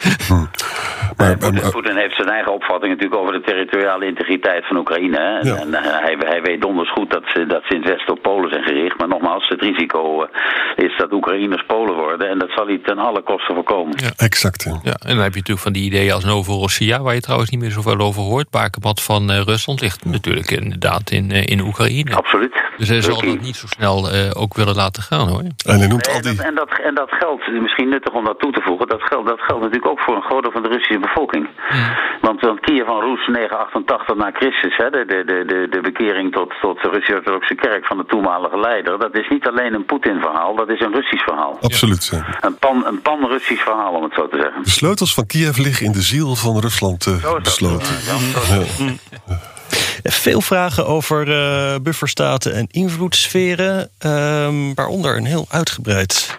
Maar, 1.18 1.38
Poetin, 1.38 1.62
maar- 1.62 1.72
Poetin 1.72 1.96
heeft 1.96 2.11
zijn 2.32 2.44
eigen 2.44 2.54
opvatting 2.54 2.91
natuurlijk 2.94 3.22
over 3.22 3.34
de 3.34 3.41
territoriale 3.41 4.06
integriteit 4.06 4.67
van 4.67 4.78
Oekraïne. 4.78 5.17
hè. 5.17 5.39
En, 5.39 5.46
Ja. 5.48 5.56
en, 5.56 5.74
eh, 5.74 5.82
hij, 6.06 6.15
hij 6.20 6.41
weet 6.41 6.62
donders 6.62 6.91
goed 6.91 7.10
dat 7.12 7.24
ze, 7.34 7.46
dat 7.46 7.62
ze 7.67 7.74
in 7.76 7.82
het 7.82 7.89
westen 7.89 8.13
op 8.13 8.22
Polen 8.22 8.50
zijn 8.50 8.63
gericht. 8.63 8.98
Maar 8.98 9.08
nogmaals, 9.08 9.48
het 9.48 9.62
risico 9.62 10.24
eh, 10.24 10.86
is 10.86 10.98
dat 10.98 11.12
Oekraïners 11.12 11.63
Polen 11.67 11.96
worden. 11.96 12.30
En 12.30 12.39
dat 12.39 12.50
zal 12.56 12.65
hij 12.67 12.78
ten 12.84 12.98
alle 12.98 13.22
kosten 13.22 13.56
voorkomen. 13.56 13.94
Ja. 13.98 14.12
exact. 14.17 14.63
Ja. 14.63 14.80
Ja, 14.84 14.96
en 15.10 15.15
dan 15.15 15.24
heb 15.28 15.34
je 15.34 15.39
natuurlijk 15.39 15.60
van 15.67 15.74
die 15.74 15.84
ideeën 15.84 16.12
als 16.13 16.26
Novorossia... 16.26 17.02
waar 17.02 17.13
je 17.13 17.22
trouwens 17.22 17.50
niet 17.50 17.60
meer 17.60 17.72
zoveel 17.72 17.98
over 18.00 18.22
hoort. 18.22 18.50
Bakermat 18.50 19.02
van 19.04 19.32
eh, 19.32 19.41
Rusland 19.41 19.82
ligt 19.82 20.06
natuurlijk 20.06 20.52
inderdaad 20.52 21.12
in, 21.12 21.32
in 21.32 21.60
Oekraïne. 21.60 22.15
Absoluut. 22.15 22.56
Dus 22.78 22.89
hij 22.89 23.02
zal 23.02 23.22
dat 23.22 23.41
niet 23.41 23.56
zo 23.56 23.67
snel 23.67 24.10
eh, 24.10 24.41
ook 24.41 24.54
willen 24.54 24.76
laten 24.76 25.04
gaan, 25.04 25.28
hoor. 25.28 25.39
En 25.65 25.78
hij 25.80 25.88
noemt 25.88 26.08
al 26.08 26.15
en, 26.15 26.22
die... 26.22 26.36
dat, 26.36 26.46
en, 26.46 26.56
dat, 26.56 26.70
en 26.84 26.96
dat 26.96 27.12
geldt, 27.12 27.52
misschien 27.62 27.89
nuttig 27.89 28.13
om 28.13 28.26
dat 28.26 28.39
toe 28.39 28.52
te 28.52 28.62
voegen, 28.62 28.88
dat 28.88 29.02
geldt, 29.02 29.28
dat 29.28 29.39
geldt 29.39 29.62
natuurlijk 29.62 29.91
ook 29.91 30.00
voor 30.00 30.15
een 30.15 30.22
groot 30.22 30.41
deel 30.41 30.52
van 30.52 30.63
de 30.63 30.67
Russische 30.67 31.00
bevolking. 31.00 31.48
Want, 32.22 32.42
want 32.42 32.60
Kiev 32.60 32.86
van 32.86 33.02
Roes 33.02 33.28
988 33.28 34.16
na 34.16 34.32
Christus, 34.34 34.76
hè, 34.78 34.90
de, 34.90 35.06
de, 35.06 35.24
de, 35.26 35.44
de, 35.52 35.68
de 35.70 35.82
bekering 35.82 36.32
tot, 36.34 36.54
tot 36.62 36.82
de 36.82 36.90
Russisch-Orthodoxe 36.90 37.56
Kerk 37.56 37.86
van 37.86 37.98
de 37.98 38.06
toenmalige 38.06 38.60
leider, 38.60 39.00
dat 39.00 39.16
is 39.16 39.28
niet 39.30 39.48
alleen 39.48 39.74
een 39.74 39.86
Poetin-verhaal, 39.86 40.56
dat 40.56 40.70
is 40.70 40.80
een 40.80 40.94
Russisch 40.94 41.24
verhaal. 41.24 41.58
Absoluut. 41.62 42.08
ja. 42.12 42.26
Een 42.42 42.58
pan- 42.58 42.86
een 42.86 43.02
pan-Russisch 43.02 43.64
verhaal, 43.64 43.94
om 43.94 44.04
het 44.04 44.14
zo 44.14 44.28
te 44.28 44.38
zeggen. 44.42 44.64
De 44.64 44.70
sleutels 44.70 45.14
van 45.14 45.26
Kiev 45.26 45.58
liggen 45.58 45.86
in 45.86 45.92
de 45.92 46.02
ziel 46.02 46.36
van 46.36 46.60
Rusland 46.60 47.06
eh, 47.06 47.36
besloten. 47.44 47.96
Ja, 48.06 48.12
dat. 48.50 49.40
Veel 50.04 50.42
vragen 50.42 50.86
over 50.88 51.32
eh, 51.32 51.76
bufferstaten 51.82 52.54
en 52.56 52.68
invloedssferen, 52.72 53.90
ehm, 54.00 54.74
waaronder 54.76 55.18
een 55.18 55.26
heel 55.26 55.46
uitgebreid 55.50 56.38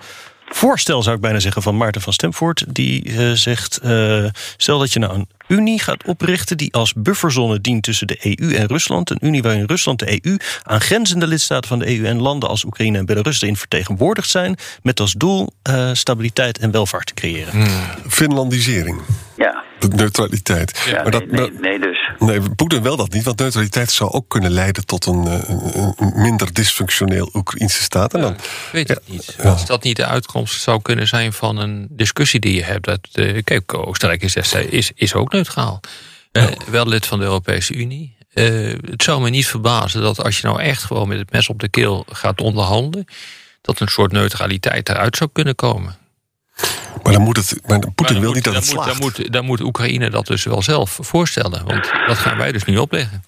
voorstel, 0.62 1.03
zou 1.03 1.16
ik 1.16 1.22
bijna 1.22 1.38
zeggen, 1.38 1.62
van 1.62 1.77
Maarten 1.77 2.01
van 2.01 2.12
Stemvoort. 2.12 2.64
Die 2.68 3.05
eh, 3.05 3.33
zegt: 3.33 3.77
eh, 3.77 4.25
stel 4.57 4.79
dat 4.79 4.92
je 4.92 4.98
nou 4.98 5.14
een 5.14 5.29
Unie 5.48 5.81
gaat 5.81 6.05
oprichten 6.05 6.57
die 6.57 6.72
als 6.72 6.92
bufferzone 6.94 7.61
dient 7.61 7.83
tussen 7.83 8.07
de 8.07 8.37
EU 8.38 8.55
en 8.55 8.66
Rusland. 8.66 9.11
Een 9.11 9.18
Unie 9.20 9.42
waarin 9.42 9.64
Rusland, 9.66 9.98
de 9.98 10.20
EU, 10.25 10.37
aangrenzende 10.62 11.27
lidstaten 11.27 11.68
van 11.68 11.79
de 11.79 11.98
EU 11.98 12.07
en 12.07 12.20
landen 12.20 12.48
als 12.48 12.64
Oekraïne 12.64 12.98
en 12.98 13.07
Belarus 13.07 13.42
erin 13.42 13.57
vertegenwoordigd 13.57 14.31
zijn. 14.31 14.57
Met 14.83 15.01
als 15.01 15.12
doel 15.12 15.48
eh, 15.62 15.90
stabiliteit 15.92 16.59
en 16.59 16.70
welvaart 16.70 17.07
te 17.07 17.14
creëren. 17.14 17.66
Finlandisering. 18.09 19.01
Ja, 19.37 19.62
De 19.90 19.97
neutraliteit. 19.97 20.83
ja 20.87 21.03
maar 21.03 21.11
dat, 21.11 21.27
nee, 21.27 21.51
nee, 21.51 21.61
nee, 21.61 21.79
dus. 21.79 22.11
Nee, 22.18 22.40
Poetin 22.57 22.83
wil 22.83 22.97
dat 22.97 23.12
niet, 23.12 23.25
want 23.25 23.38
neutraliteit 23.38 23.90
zou 23.90 24.11
ook 24.11 24.29
kunnen 24.29 24.51
leiden 24.51 24.87
tot 24.87 25.07
een, 25.07 25.27
eh, 25.27 25.49
een, 25.49 26.12
minder 26.14 26.53
dysfunctioneel 26.55 27.31
Oekraïnse 27.35 27.83
staat. 27.83 28.14
En 28.14 28.21
dan, 28.21 28.33
Ik 28.33 28.38
weet 28.73 28.88
het 28.88 29.01
Ja, 29.05 29.12
niet. 29.12 29.35
ja. 29.42 29.51
Als 29.51 29.66
dat 29.66 29.83
niet 29.83 29.97
de 29.97 30.07
uitkomst 30.07 30.61
zou 30.62 30.83
kunnen 30.83 31.09
zijn 31.09 31.33
van 31.33 31.57
een 31.57 31.87
discussie 31.90 32.40
die 32.40 32.55
je 32.55 32.62
hebt. 32.64 32.85
Dat, 32.85 33.01
eh, 33.12 33.42
kijk, 33.45 33.75
Oostenrijk 33.75 34.23
is, 34.23 34.37
is, 34.71 34.92
is 34.95 35.14
ook 35.14 35.33
neutraal. 35.33 35.81
Eh, 36.33 36.47
wel 36.71 36.88
lid 36.88 37.07
van 37.07 37.18
de 37.18 37.25
Europese 37.25 37.75
Unie. 37.75 38.16
Eh, 38.33 38.45
het 38.90 39.03
zou 39.03 39.23
me 39.23 39.31
niet 39.31 39.47
verbazen 39.47 40.03
dat 40.03 40.23
als 40.23 40.40
je 40.40 40.47
nou 40.47 40.61
echt 40.61 40.83
gewoon 40.83 41.09
met 41.09 41.18
het 41.18 41.33
mes 41.33 41.49
op 41.49 41.61
de 41.61 41.68
keel 41.68 42.05
gaat 42.09 42.40
onderhandelen. 42.40 43.05
dat 43.61 43.81
een 43.81 43.88
soort 43.88 44.12
neutraliteit 44.12 44.88
eruit 44.88 45.16
zou 45.16 45.31
kunnen 45.33 45.55
komen. 45.55 45.97
Maar 47.03 47.12
dan 47.12 47.22
moet 47.22 47.37
het. 47.37 47.61
Maar 47.66 47.79
Poetin 47.79 47.94
Maar 47.96 48.07
dan 48.12 48.20
wil 48.20 48.25
moet- 48.25 48.35
niet 48.35 48.44
dat 48.44 48.53
dan 48.53 48.62
het 48.62 48.72
moet, 48.75 48.83
slaagt. 48.83 49.01
dan, 49.01 49.11
moet, 49.11 49.33
dan 49.33 49.44
moet 49.44 49.61
Oekraïne 49.61 50.11
dat 50.11 50.27
dus 50.27 50.44
wel 50.44 50.62
zelf 50.62 50.98
voorstellen. 51.03 51.62
Want 51.66 51.92
dat 52.07 52.18
gaan 52.18 52.38
wij 52.38 52.53
dus 52.53 52.64
niet 52.64 52.79
opleggen. 52.79 53.22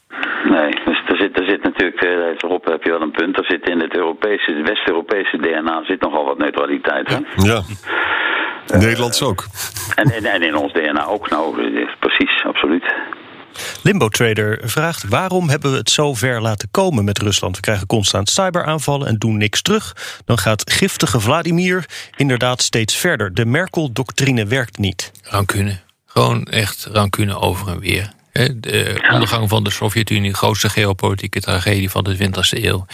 Nee, 0.50 0.70
dus 0.84 0.98
er 1.08 1.16
zit, 1.16 1.38
er 1.38 1.44
zit 1.48 1.62
natuurlijk, 1.62 2.00
eh, 2.02 2.48
Rob 2.50 2.64
heb 2.68 2.82
je 2.82 2.90
wel 2.90 3.00
een 3.02 3.10
punt, 3.10 3.36
er 3.38 3.44
zit 3.44 3.68
in 3.68 3.80
het 3.80 3.96
Europese, 3.96 4.52
het 4.52 4.68
West-Europese 4.68 5.36
DNA 5.36 5.84
zit 5.84 6.00
nogal 6.00 6.24
wat 6.24 6.38
neutraliteit. 6.38 7.08
Hè? 7.08 7.18
Ja. 7.52 7.62
Nederlands 8.78 9.22
ook. 9.22 9.44
En, 9.94 10.10
en, 10.10 10.24
en 10.24 10.42
in 10.42 10.56
ons 10.56 10.72
DNA 10.72 11.06
ook, 11.06 11.30
nou, 11.30 11.74
eh, 11.76 11.88
precies, 11.98 12.44
absoluut. 12.46 12.84
Limbo 13.82 14.08
Trader 14.08 14.60
vraagt: 14.64 15.04
waarom 15.08 15.48
hebben 15.48 15.70
we 15.70 15.76
het 15.76 15.90
zo 15.90 16.14
ver 16.14 16.42
laten 16.42 16.68
komen 16.70 17.04
met 17.04 17.18
Rusland? 17.18 17.56
We 17.56 17.62
krijgen 17.62 17.86
constant 17.86 18.30
cyberaanvallen 18.30 19.06
en 19.06 19.16
doen 19.16 19.36
niks 19.36 19.62
terug. 19.62 19.96
Dan 20.24 20.38
gaat 20.38 20.72
giftige 20.72 21.20
Vladimir 21.20 21.84
inderdaad 22.16 22.62
steeds 22.62 22.96
verder. 22.96 23.34
De 23.34 23.46
Merkel-doctrine 23.46 24.46
werkt 24.46 24.78
niet. 24.78 25.12
Rancune. 25.22 25.78
Gewoon 26.06 26.44
echt 26.44 26.88
rancune 26.92 27.38
over 27.38 27.68
en 27.68 27.78
weer. 27.78 28.12
Hè, 28.32 28.60
De 28.60 29.08
ondergang 29.12 29.48
van 29.48 29.64
de 29.64 29.70
Sovjet-Unie, 29.70 30.34
grootste 30.34 30.68
geopolitieke 30.68 31.40
tragedie 31.40 31.90
van 31.90 32.04
de 32.04 32.16
20e 32.16 32.64
eeuw. 32.64 32.86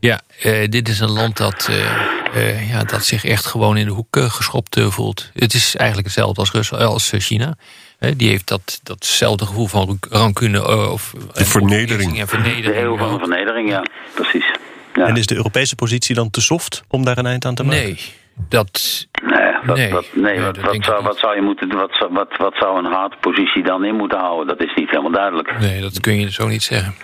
Ja, 0.00 0.20
eh, 0.40 0.68
dit 0.68 0.88
is 0.88 1.00
een 1.00 1.10
land 1.10 1.36
dat, 1.36 1.68
eh, 1.70 2.48
eh, 2.48 2.70
ja, 2.70 2.84
dat 2.84 3.04
zich 3.04 3.24
echt 3.24 3.46
gewoon 3.46 3.76
in 3.76 3.86
de 3.86 3.92
hoek 3.92 4.18
geschopt 4.20 4.80
voelt. 4.80 5.30
Het 5.34 5.54
is 5.54 5.76
eigenlijk 5.76 6.06
hetzelfde 6.06 6.40
als, 6.40 6.50
Rus 6.50 6.72
als 6.72 7.12
China. 7.16 7.56
Hè, 7.98 8.16
die 8.16 8.28
heeft 8.28 8.48
dat, 8.48 8.80
datzelfde 8.82 9.46
gevoel 9.46 9.66
van 9.66 9.98
rancune. 10.10 10.58
eh, 10.58 10.92
of, 10.92 11.12
en 11.34 11.46
vernedering. 11.46 12.08
En 12.10 12.14
De 12.14 12.20
eeuw 12.20 12.26
vernedering. 12.26 12.98
van 12.98 13.12
de 13.12 13.18
vernedering, 13.18 13.70
ja, 13.70 13.82
precies. 14.14 14.50
Ja. 14.94 15.06
En 15.06 15.16
is 15.16 15.26
de 15.26 15.34
Europese 15.36 15.74
positie 15.74 16.14
dan 16.14 16.30
te 16.30 16.40
soft 16.40 16.82
om 16.88 17.04
daar 17.04 17.18
een 17.18 17.26
eind 17.26 17.44
aan 17.44 17.54
te 17.54 17.62
maken? 17.64 17.82
Nee, 17.82 17.98
dat, 18.48 19.06
Nee, 19.24 19.52
dat, 19.66 19.76
Nee. 19.76 19.90
dat, 19.90 20.04
nee, 20.14 20.22
Nee, 20.24 20.40
wat, 20.40 20.56
zou, 20.56 20.72
niet. 20.72 20.86
wat 20.86 21.18
zou 21.18 21.34
je 21.34 21.42
moeten? 21.42 21.68
Wat, 21.76 22.06
wat, 22.10 22.36
wat 22.36 22.54
zou 22.58 22.78
een 22.78 22.92
hard 22.92 23.20
positie 23.20 23.62
dan 23.62 23.84
in 23.84 23.94
moeten 23.96 24.18
houden? 24.18 24.46
Dat 24.46 24.66
is 24.66 24.74
niet 24.74 24.90
helemaal 24.90 25.10
duidelijk. 25.12 25.58
nee, 25.60 25.80
dat 25.80 26.00
kun 26.00 26.20
je 26.20 26.30
zo 26.30 26.46
niet 26.46 26.62
zeggen. 26.62 26.94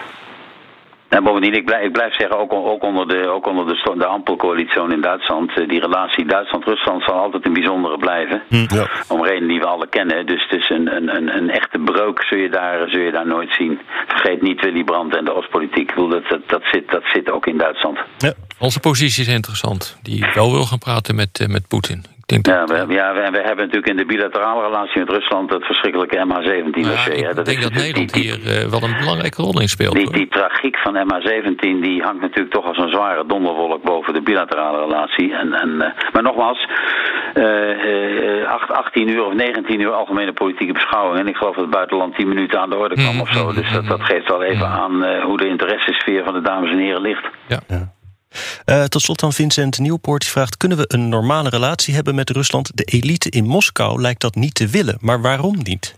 En 1.11 1.25
bovendien, 1.25 1.55
ik 1.55 1.65
blijf, 1.65 1.85
ik 1.85 1.93
blijf 1.93 2.15
zeggen, 2.15 2.39
ook, 2.39 2.53
ook 2.53 2.83
onder 2.83 3.09
de, 3.09 3.29
ook 3.29 3.47
onder 3.47 3.67
de, 3.67 3.95
de 3.97 4.07
Ampelcoalitie 4.07 4.93
in 4.93 5.01
Duitsland, 5.01 5.51
eh, 5.59 5.69
die 5.69 5.81
relatie 5.81 6.25
Duitsland-Rusland 6.27 7.03
zal 7.03 7.15
altijd 7.15 7.47
een 7.47 7.53
bijzondere 7.53 7.99
blijven. 7.99 8.43
Ja. 8.49 8.89
Om 9.09 9.25
redenen 9.25 9.49
die 9.49 9.61
we 9.61 9.67
alle 9.67 9.89
kennen. 9.89 10.27
Dus 10.27 10.47
het 10.49 10.61
is 10.61 10.71
een, 10.71 10.97
een, 10.97 11.17
een, 11.17 11.37
een 11.37 11.51
echte 11.51 11.79
breuk 11.79 12.25
zul 12.29 12.39
je, 12.39 12.49
daar, 12.49 12.89
zul 12.89 13.01
je 13.01 13.11
daar 13.11 13.27
nooit 13.27 13.53
zien. 13.59 13.81
Vergeet 14.07 14.43
niet 14.43 14.61
Willy 14.65 14.85
Brandt 14.85 15.17
en 15.17 15.25
de 15.25 15.35
Oostpolitiek. 15.35 15.89
Ik 15.89 15.95
bedoel, 15.95 16.09
dat, 16.09 16.29
dat, 16.29 16.49
dat, 16.49 16.63
zit, 16.73 16.91
dat 16.91 17.03
zit 17.13 17.31
ook 17.31 17.47
in 17.47 17.59
Duitsland. 17.59 17.99
Ja. 18.19 18.33
Onze 18.59 18.81
positie 18.81 19.23
is 19.23 19.35
interessant. 19.35 19.99
Die 20.03 20.27
wel 20.35 20.53
wil 20.53 20.65
gaan 20.65 20.79
praten 20.79 21.15
met, 21.15 21.41
eh, 21.41 21.47
met 21.47 21.69
Poetin. 21.69 22.05
Denk 22.31 22.47
Ja, 22.47 22.65
dat, 22.65 22.87
we, 22.87 22.93
ja, 22.95 23.15
we, 23.15 23.21
we 23.31 23.39
hebben 23.49 23.65
natuurlijk 23.65 23.87
in 23.87 23.97
de 23.97 24.05
bilaterale 24.05 24.63
relatie 24.65 24.99
met 25.01 25.11
Rusland 25.11 25.51
dat 25.51 25.63
verschrikkelijke 25.65 26.17
Ja, 26.17 26.25
MH17-dossier. 26.27 27.15
ik 27.15 27.45
denk 27.45 27.59
is 27.59 27.63
dat 27.63 27.73
Nederland 27.75 28.13
die- 28.13 28.23
hier 28.23 28.39
eh, 28.47 28.71
wel 28.71 28.83
een 28.83 28.97
belangrijke 28.99 29.43
rol 29.43 29.61
in 29.61 29.69
speelt. 29.69 29.95
Die, 30.15 30.29
tragiek 30.29 30.79
van 30.79 30.95
MH17 30.97 31.81
die 31.81 32.03
hangt 32.03 32.21
natuurlijk 32.21 32.55
toch 32.55 32.65
als 32.67 32.79
een 32.79 32.89
zware 32.89 33.25
donderwolk 33.27 33.83
boven 33.83 34.15
de 34.15 34.23
bilaterale 34.23 34.79
relatie. 34.79 35.35
En, 35.35 35.53
en, 35.53 35.81
eh, 35.81 35.91
maar 36.13 36.23
nogmaals, 36.23 36.67
eh, 37.35 38.41
eh, 38.41 38.49
acht- 38.49 38.71
18 38.73 39.09
uur 39.09 39.25
of 39.25 39.35
19 39.35 39.81
uur 39.81 39.93
algemene 39.93 40.33
politieke 40.33 40.73
beschouwing. 40.73 41.19
En 41.21 41.29
ik 41.29 41.37
geloof 41.37 41.55
dat 41.55 41.65
het 41.65 41.75
buitenland 41.75 42.15
10 42.15 42.29
minuten 42.29 42.61
aan 42.61 42.71
de 42.71 42.77
orde 42.77 42.95
kwam 42.95 43.15
Mm, 43.15 43.21
of 43.21 43.33
zo. 43.33 43.49
mm, 43.49 43.55
Dus 43.55 43.73
dat, 43.73 43.83
mm, 43.83 43.89
dat 43.89 44.03
geeft 44.03 44.29
wel 44.29 44.43
even 44.43 44.67
aan 44.67 45.05
eh, 45.05 45.25
hoe 45.25 45.37
de 45.37 45.49
interessesfeer 45.49 46.25
van 46.25 46.35
de 46.35 46.41
dames 46.41 46.71
en 46.71 46.79
heren 46.79 47.01
ligt. 47.03 47.25
Ja. 47.47 47.61
Eh, 48.65 48.85
tot 48.85 49.03
slot 49.03 49.21
dan 49.21 49.33
Vincent 49.33 49.79
Nieuwpoort 49.79 50.21
die 50.23 50.31
vraagt: 50.31 50.57
kunnen 50.57 50.79
we 50.79 50.85
een 50.87 51.09
normale 51.09 51.49
relatie 51.49 51.95
hebben 51.95 52.15
met 52.15 52.31
Rusland? 52.31 52.71
De 52.75 52.85
elite 52.85 53.31
in 53.31 53.45
Moskou 53.47 54.01
lijkt 54.01 54.21
dat 54.21 54.35
niet 54.35 54.55
te 54.55 54.67
willen, 54.67 54.97
maar 55.01 55.21
waarom 55.21 55.59
niet? 55.63 55.95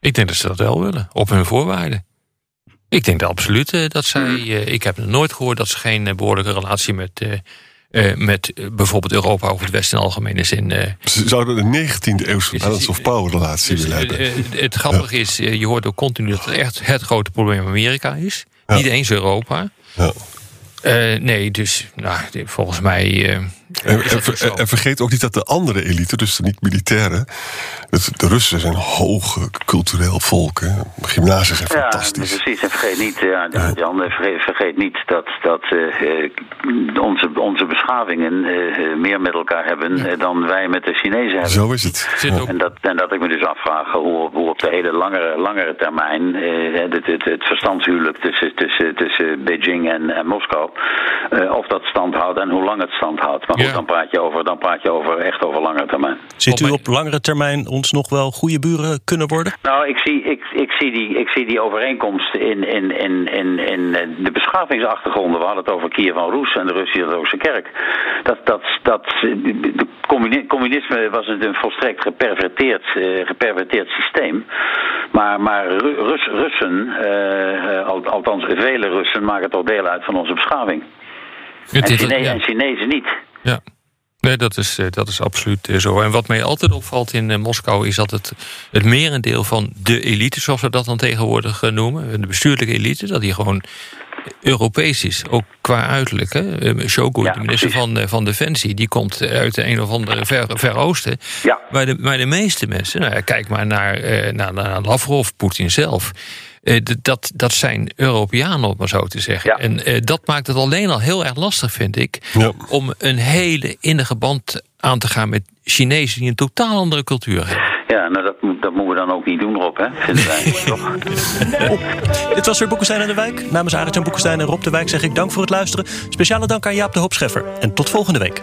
Ik 0.00 0.14
denk 0.14 0.28
dat 0.28 0.36
ze 0.36 0.46
dat 0.46 0.58
wel 0.58 0.80
willen, 0.80 1.08
op 1.12 1.28
hun 1.28 1.44
voorwaarden. 1.44 2.04
Ik 2.88 3.04
denk 3.04 3.20
dat 3.20 3.28
absoluut 3.30 3.72
eh, 3.72 3.88
dat 3.88 4.04
zij. 4.04 4.24
eh, 4.34 4.66
ik 4.66 4.82
heb 4.82 4.98
nooit 4.98 5.32
gehoord 5.32 5.56
dat 5.56 5.68
ze 5.68 5.78
geen 5.78 6.06
eh, 6.06 6.14
behoorlijke 6.14 6.52
relatie 6.52 6.94
met. 6.94 7.26
met 8.16 8.52
bijvoorbeeld 8.72 9.12
Europa 9.12 9.50
of 9.50 9.60
het 9.60 9.70
Westen 9.70 9.98
in 9.98 10.04
algemene 10.04 10.44
zin. 10.44 10.70
eh, 10.70 10.92
Ze 11.04 11.28
zouden 11.28 11.56
een 11.58 11.70
19e 11.88 12.26
eeuwse 12.26 12.54
Is- 12.54 12.62
balance 12.62 12.88
of 12.90 13.02
power 13.02 13.32
relatie 13.32 13.74
Dus, 13.74 13.82
willen 13.86 13.98
hebben. 13.98 14.44
het 14.60 14.74
grappige 14.74 15.16
is, 15.18 15.36
je 15.36 15.66
hoort 15.66 15.86
ook 15.86 15.94
continu 15.96 16.30
dat 16.30 16.44
het 16.44 16.54
echt 16.54 16.86
het 16.86 17.02
grote 17.02 17.30
probleem 17.30 17.66
Amerika 17.66 18.14
is. 18.14 18.44
Ja. 18.66 18.74
Niet 18.76 18.86
eens 18.86 19.10
Europa. 19.10 19.70
Ja. 19.94 20.12
Eh, 20.82 21.20
nee, 21.20 21.50
dus 21.50 21.86
nou, 21.94 22.20
volgens 22.44 22.80
mij. 22.80 23.38
En, 23.84 24.00
en, 24.56 24.66
vergeet 24.68 25.00
ook 25.00 25.10
niet 25.10 25.20
dat 25.20 25.34
de 25.34 25.42
andere 25.42 25.84
elite, 25.84 26.16
dus 26.16 26.36
de 26.36 26.42
niet-militairen... 26.42 27.24
de 28.16 28.28
Russen 28.28 28.60
zijn 28.60 28.74
hoog 28.74 29.48
cultureel 29.64 30.20
volk. 30.20 30.60
Hè. 30.60 30.68
Gymnasia 31.02 31.54
zijn 31.54 31.68
Ja, 31.72 31.80
fantastisch. 31.80 32.36
precies. 32.42 32.62
En 32.62 32.70
vergeet 32.70 32.98
niet, 32.98 33.18
ja, 33.18 33.48
ja, 33.50 33.72
Jan, 33.74 33.96
vergeet, 33.98 34.40
vergeet 34.42 34.76
niet 34.76 34.98
dat, 35.06 35.26
dat 35.42 35.62
eh, 35.62 36.22
eh, 36.24 36.30
onze, 37.02 37.30
onze 37.34 37.64
beschavingen 37.66 38.44
eh, 38.44 38.96
meer 38.96 39.20
met 39.20 39.34
elkaar 39.34 39.64
hebben 39.64 40.18
dan 40.18 40.46
wij 40.46 40.68
met 40.68 40.84
de 40.84 40.94
Chinezen 40.94 41.32
hebben. 41.32 41.50
Zo 41.50 41.72
is 41.72 41.82
het. 41.84 42.08
Zit 42.16 42.32
Ja. 42.34 42.40
ook- 42.40 42.48
En 42.48 42.58
dat, 42.58 42.72
en 42.80 42.96
dat 42.96 43.12
ik 43.12 43.20
me 43.20 43.28
dus 43.28 43.44
afvraag 43.44 43.92
hoe, 43.92 44.30
hoe 44.32 44.48
op 44.48 44.58
de 44.58 44.68
hele 44.70 44.92
langere, 44.92 45.38
langere 45.40 45.74
termijn 45.76 46.34
eh, 46.34 46.80
het, 46.80 47.06
het, 47.06 47.24
het 47.24 47.44
verstandshuwelijk 47.44 48.18
tussen, 48.18 48.52
tussen, 48.54 48.94
tussen 48.96 49.44
Beijing 49.44 49.90
en, 49.90 50.10
en 50.10 50.26
Moskou, 50.26 50.70
eh, 51.30 51.50
of 51.56 51.66
dat 51.66 51.82
stand 51.82 52.14
houdt 52.14 52.38
en 52.38 52.50
hoe 52.50 52.64
lang 52.64 52.80
het 52.80 52.90
stand 52.90 53.18
houdt. 53.20 53.46
Maar 53.48 53.57
goed, 53.58 53.66
Ja. 53.66 53.72
dan, 53.72 53.84
praat 53.84 54.10
je 54.10 54.20
over, 54.20 54.44
dan 54.44 54.58
praat 54.58 54.82
je 54.82 54.90
over 54.92 55.18
echt 55.18 55.44
over 55.44 55.60
langere 55.62 55.86
termijn. 55.86 56.18
Zit 56.36 56.60
u 56.60 56.70
Op- 56.70 56.86
langere 56.86 57.20
termijn 57.20 57.68
ons 57.68 57.92
nog 57.92 58.08
wel 58.10 58.30
goede 58.30 58.58
buren 58.58 59.00
kunnen 59.04 59.28
worden? 59.28 59.52
Nou, 59.62 59.86
ik 59.88 59.98
zie, 59.98 60.22
ik, 60.22 60.42
ik 60.52 60.70
zie, 60.78 60.92
die, 60.92 61.08
ik 61.18 61.28
zie 61.28 61.46
die 61.46 61.60
overeenkomst 61.60 62.34
in, 62.34 62.64
in, 62.64 62.90
in, 62.98 63.26
in, 63.32 63.58
in 63.58 63.94
eh, 63.94 64.06
de 64.18 64.30
beschavingsachtergronden. 64.32 65.40
We 65.40 65.46
hadden 65.46 65.64
het 65.64 65.72
over 65.72 65.88
Kiev 65.88 66.14
van 66.14 66.30
Roes 66.30 66.54
en 66.54 66.66
de 66.66 66.72
Russische 66.72 67.36
Kerk. 67.36 67.66
Dat, 68.22 68.38
dat, 68.46 68.62
dat, 68.82 69.04
de 69.20 69.86
communi- 70.06 70.46
communisme 70.46 71.10
was 71.10 71.26
het 71.26 71.44
een 71.44 71.54
volstrekt 71.54 72.02
geperverteerd, 72.02 72.84
eh, 72.94 73.26
geperverteerd 73.26 73.88
systeem. 73.88 74.46
Maar, 75.12 75.40
maar 75.40 75.66
Ru- 75.66 75.94
Rus, 76.08 76.26
Russen, 76.26 76.88
eh, 77.00 77.86
al- 77.86 78.06
althans 78.06 78.44
vele 78.44 78.88
Russen, 78.88 79.24
maken 79.24 79.50
toch 79.50 79.64
deel 79.64 79.86
uit 79.86 80.04
van 80.04 80.14
onze 80.16 80.34
beschaving. 80.34 80.82
En, 81.72 81.82
is- 81.82 81.96
Chine- 82.00 82.18
ja. 82.22 82.32
en 82.32 82.40
Chinezen 82.40 82.88
niet. 82.88 83.06
Ja. 83.48 83.62
Nee, 84.20 84.36
dat 84.36 84.56
is, 84.56 84.78
eh, 84.78 84.86
dat 84.90 85.08
is 85.08 85.20
absoluut 85.20 85.68
eh, 85.68 85.76
zo. 85.76 86.00
En 86.00 86.10
wat 86.10 86.28
mij 86.28 86.42
altijd 86.42 86.72
opvalt 86.72 87.12
in 87.12 87.30
eh, 87.30 87.38
Moskou 87.38 87.86
is 87.86 87.94
dat 87.94 88.10
het, 88.10 88.32
het 88.70 88.84
merendeel 88.84 89.44
van 89.44 89.72
de 89.82 90.00
elite, 90.00 90.40
zoals 90.40 90.60
we 90.60 90.70
dat 90.70 90.84
dan 90.84 90.96
tegenwoordig 90.96 91.60
noemen, 91.60 92.20
de 92.20 92.26
bestuurlijke 92.26 92.74
elite, 92.74 93.06
dat 93.06 93.20
die 93.20 93.34
gewoon 93.34 93.62
Europees 94.42 95.04
is, 95.04 95.22
ook 95.30 95.44
qua 95.60 95.86
uiterlijk. 95.86 96.32
Hè? 96.32 96.42
Shogun, 96.88 97.24
Ja, 97.24 97.32
de 97.32 97.40
minister 97.40 97.70
precies. 97.70 97.92
van, 97.94 98.08
van 98.08 98.24
Defensie, 98.24 98.74
die 98.74 98.88
komt 98.88 99.22
uit 99.22 99.54
de 99.54 99.66
een 99.66 99.80
of 99.80 99.90
andere 99.90 100.26
ver, 100.26 100.46
ver 100.48 100.76
oosten. 100.76 101.18
Ja. 101.42 101.58
Maar 101.70 101.86
de, 101.86 101.96
maar 101.98 102.18
de 102.18 102.26
meeste 102.26 102.66
mensen, 102.66 103.00
nou 103.00 103.14
ja, 103.14 103.20
kijk 103.20 103.48
maar 103.48 103.66
naar, 103.66 104.00
naar, 104.34 104.52
naar 104.52 104.80
Lavrov, 104.80 105.28
Poetin 105.36 105.70
zelf. 105.70 106.12
Eh, 106.68 106.80
dat, 107.02 107.30
dat 107.34 107.52
zijn 107.52 107.92
Europeanen, 107.96 108.68
om 108.68 108.74
maar 108.78 108.88
zo 108.88 109.06
te 109.06 109.20
zeggen. 109.20 109.50
Ja. 109.50 109.56
En 109.64 109.84
eh, 109.84 110.00
dat 110.00 110.20
maakt 110.26 110.46
het 110.46 110.56
alleen 110.56 110.90
al 110.90 111.00
heel 111.00 111.24
erg 111.24 111.36
lastig, 111.36 111.72
vind 111.72 111.96
ik. 111.96 112.18
Ja. 112.38 112.52
om 112.68 112.94
een 112.98 113.16
hele 113.16 113.76
innige 113.80 114.16
band 114.16 114.62
aan 114.80 114.98
te 114.98 115.08
gaan 115.08 115.28
met 115.28 115.42
Chinezen 115.64 116.20
die 116.20 116.28
een 116.28 116.34
totaal 116.34 116.76
andere 116.78 117.04
cultuur 117.04 117.46
hebben. 117.46 117.76
Ja, 117.88 118.08
nou 118.08 118.24
dat, 118.24 118.34
moet- 118.42 118.62
dat 118.62 118.72
moeten 118.72 118.94
we 118.94 119.00
dan 119.06 119.12
ook 119.12 119.26
niet 119.26 119.40
doen, 119.40 119.54
Rob, 119.54 119.76
hè? 119.76 119.86
Vinden 119.94 120.26
wij, 120.26 120.52
toch? 120.66 120.96
Dit 122.34 122.46
was 122.46 122.58
weer 122.58 122.68
Boekenstein 122.68 123.00
en 123.00 123.06
de 123.06 123.14
Wijk. 123.14 123.50
Namens 123.50 123.74
Arend-Jan 123.76 124.02
Boekenstein 124.02 124.40
en 124.40 124.46
Rob 124.46 124.62
de 124.62 124.70
Wijk 124.70 124.88
zeg 124.88 125.02
ik 125.02 125.14
dank 125.14 125.30
voor 125.32 125.40
het 125.42 125.50
luisteren. 125.50 125.86
Speciale 126.08 126.46
dank 126.46 126.66
aan 126.66 126.74
Jaap 126.74 126.92
de 126.92 126.98
Hoop 126.98 127.12
Scheffer. 127.12 127.44
En 127.60 127.74
tot 127.74 127.90
volgende 127.90 128.18
week. 128.18 128.42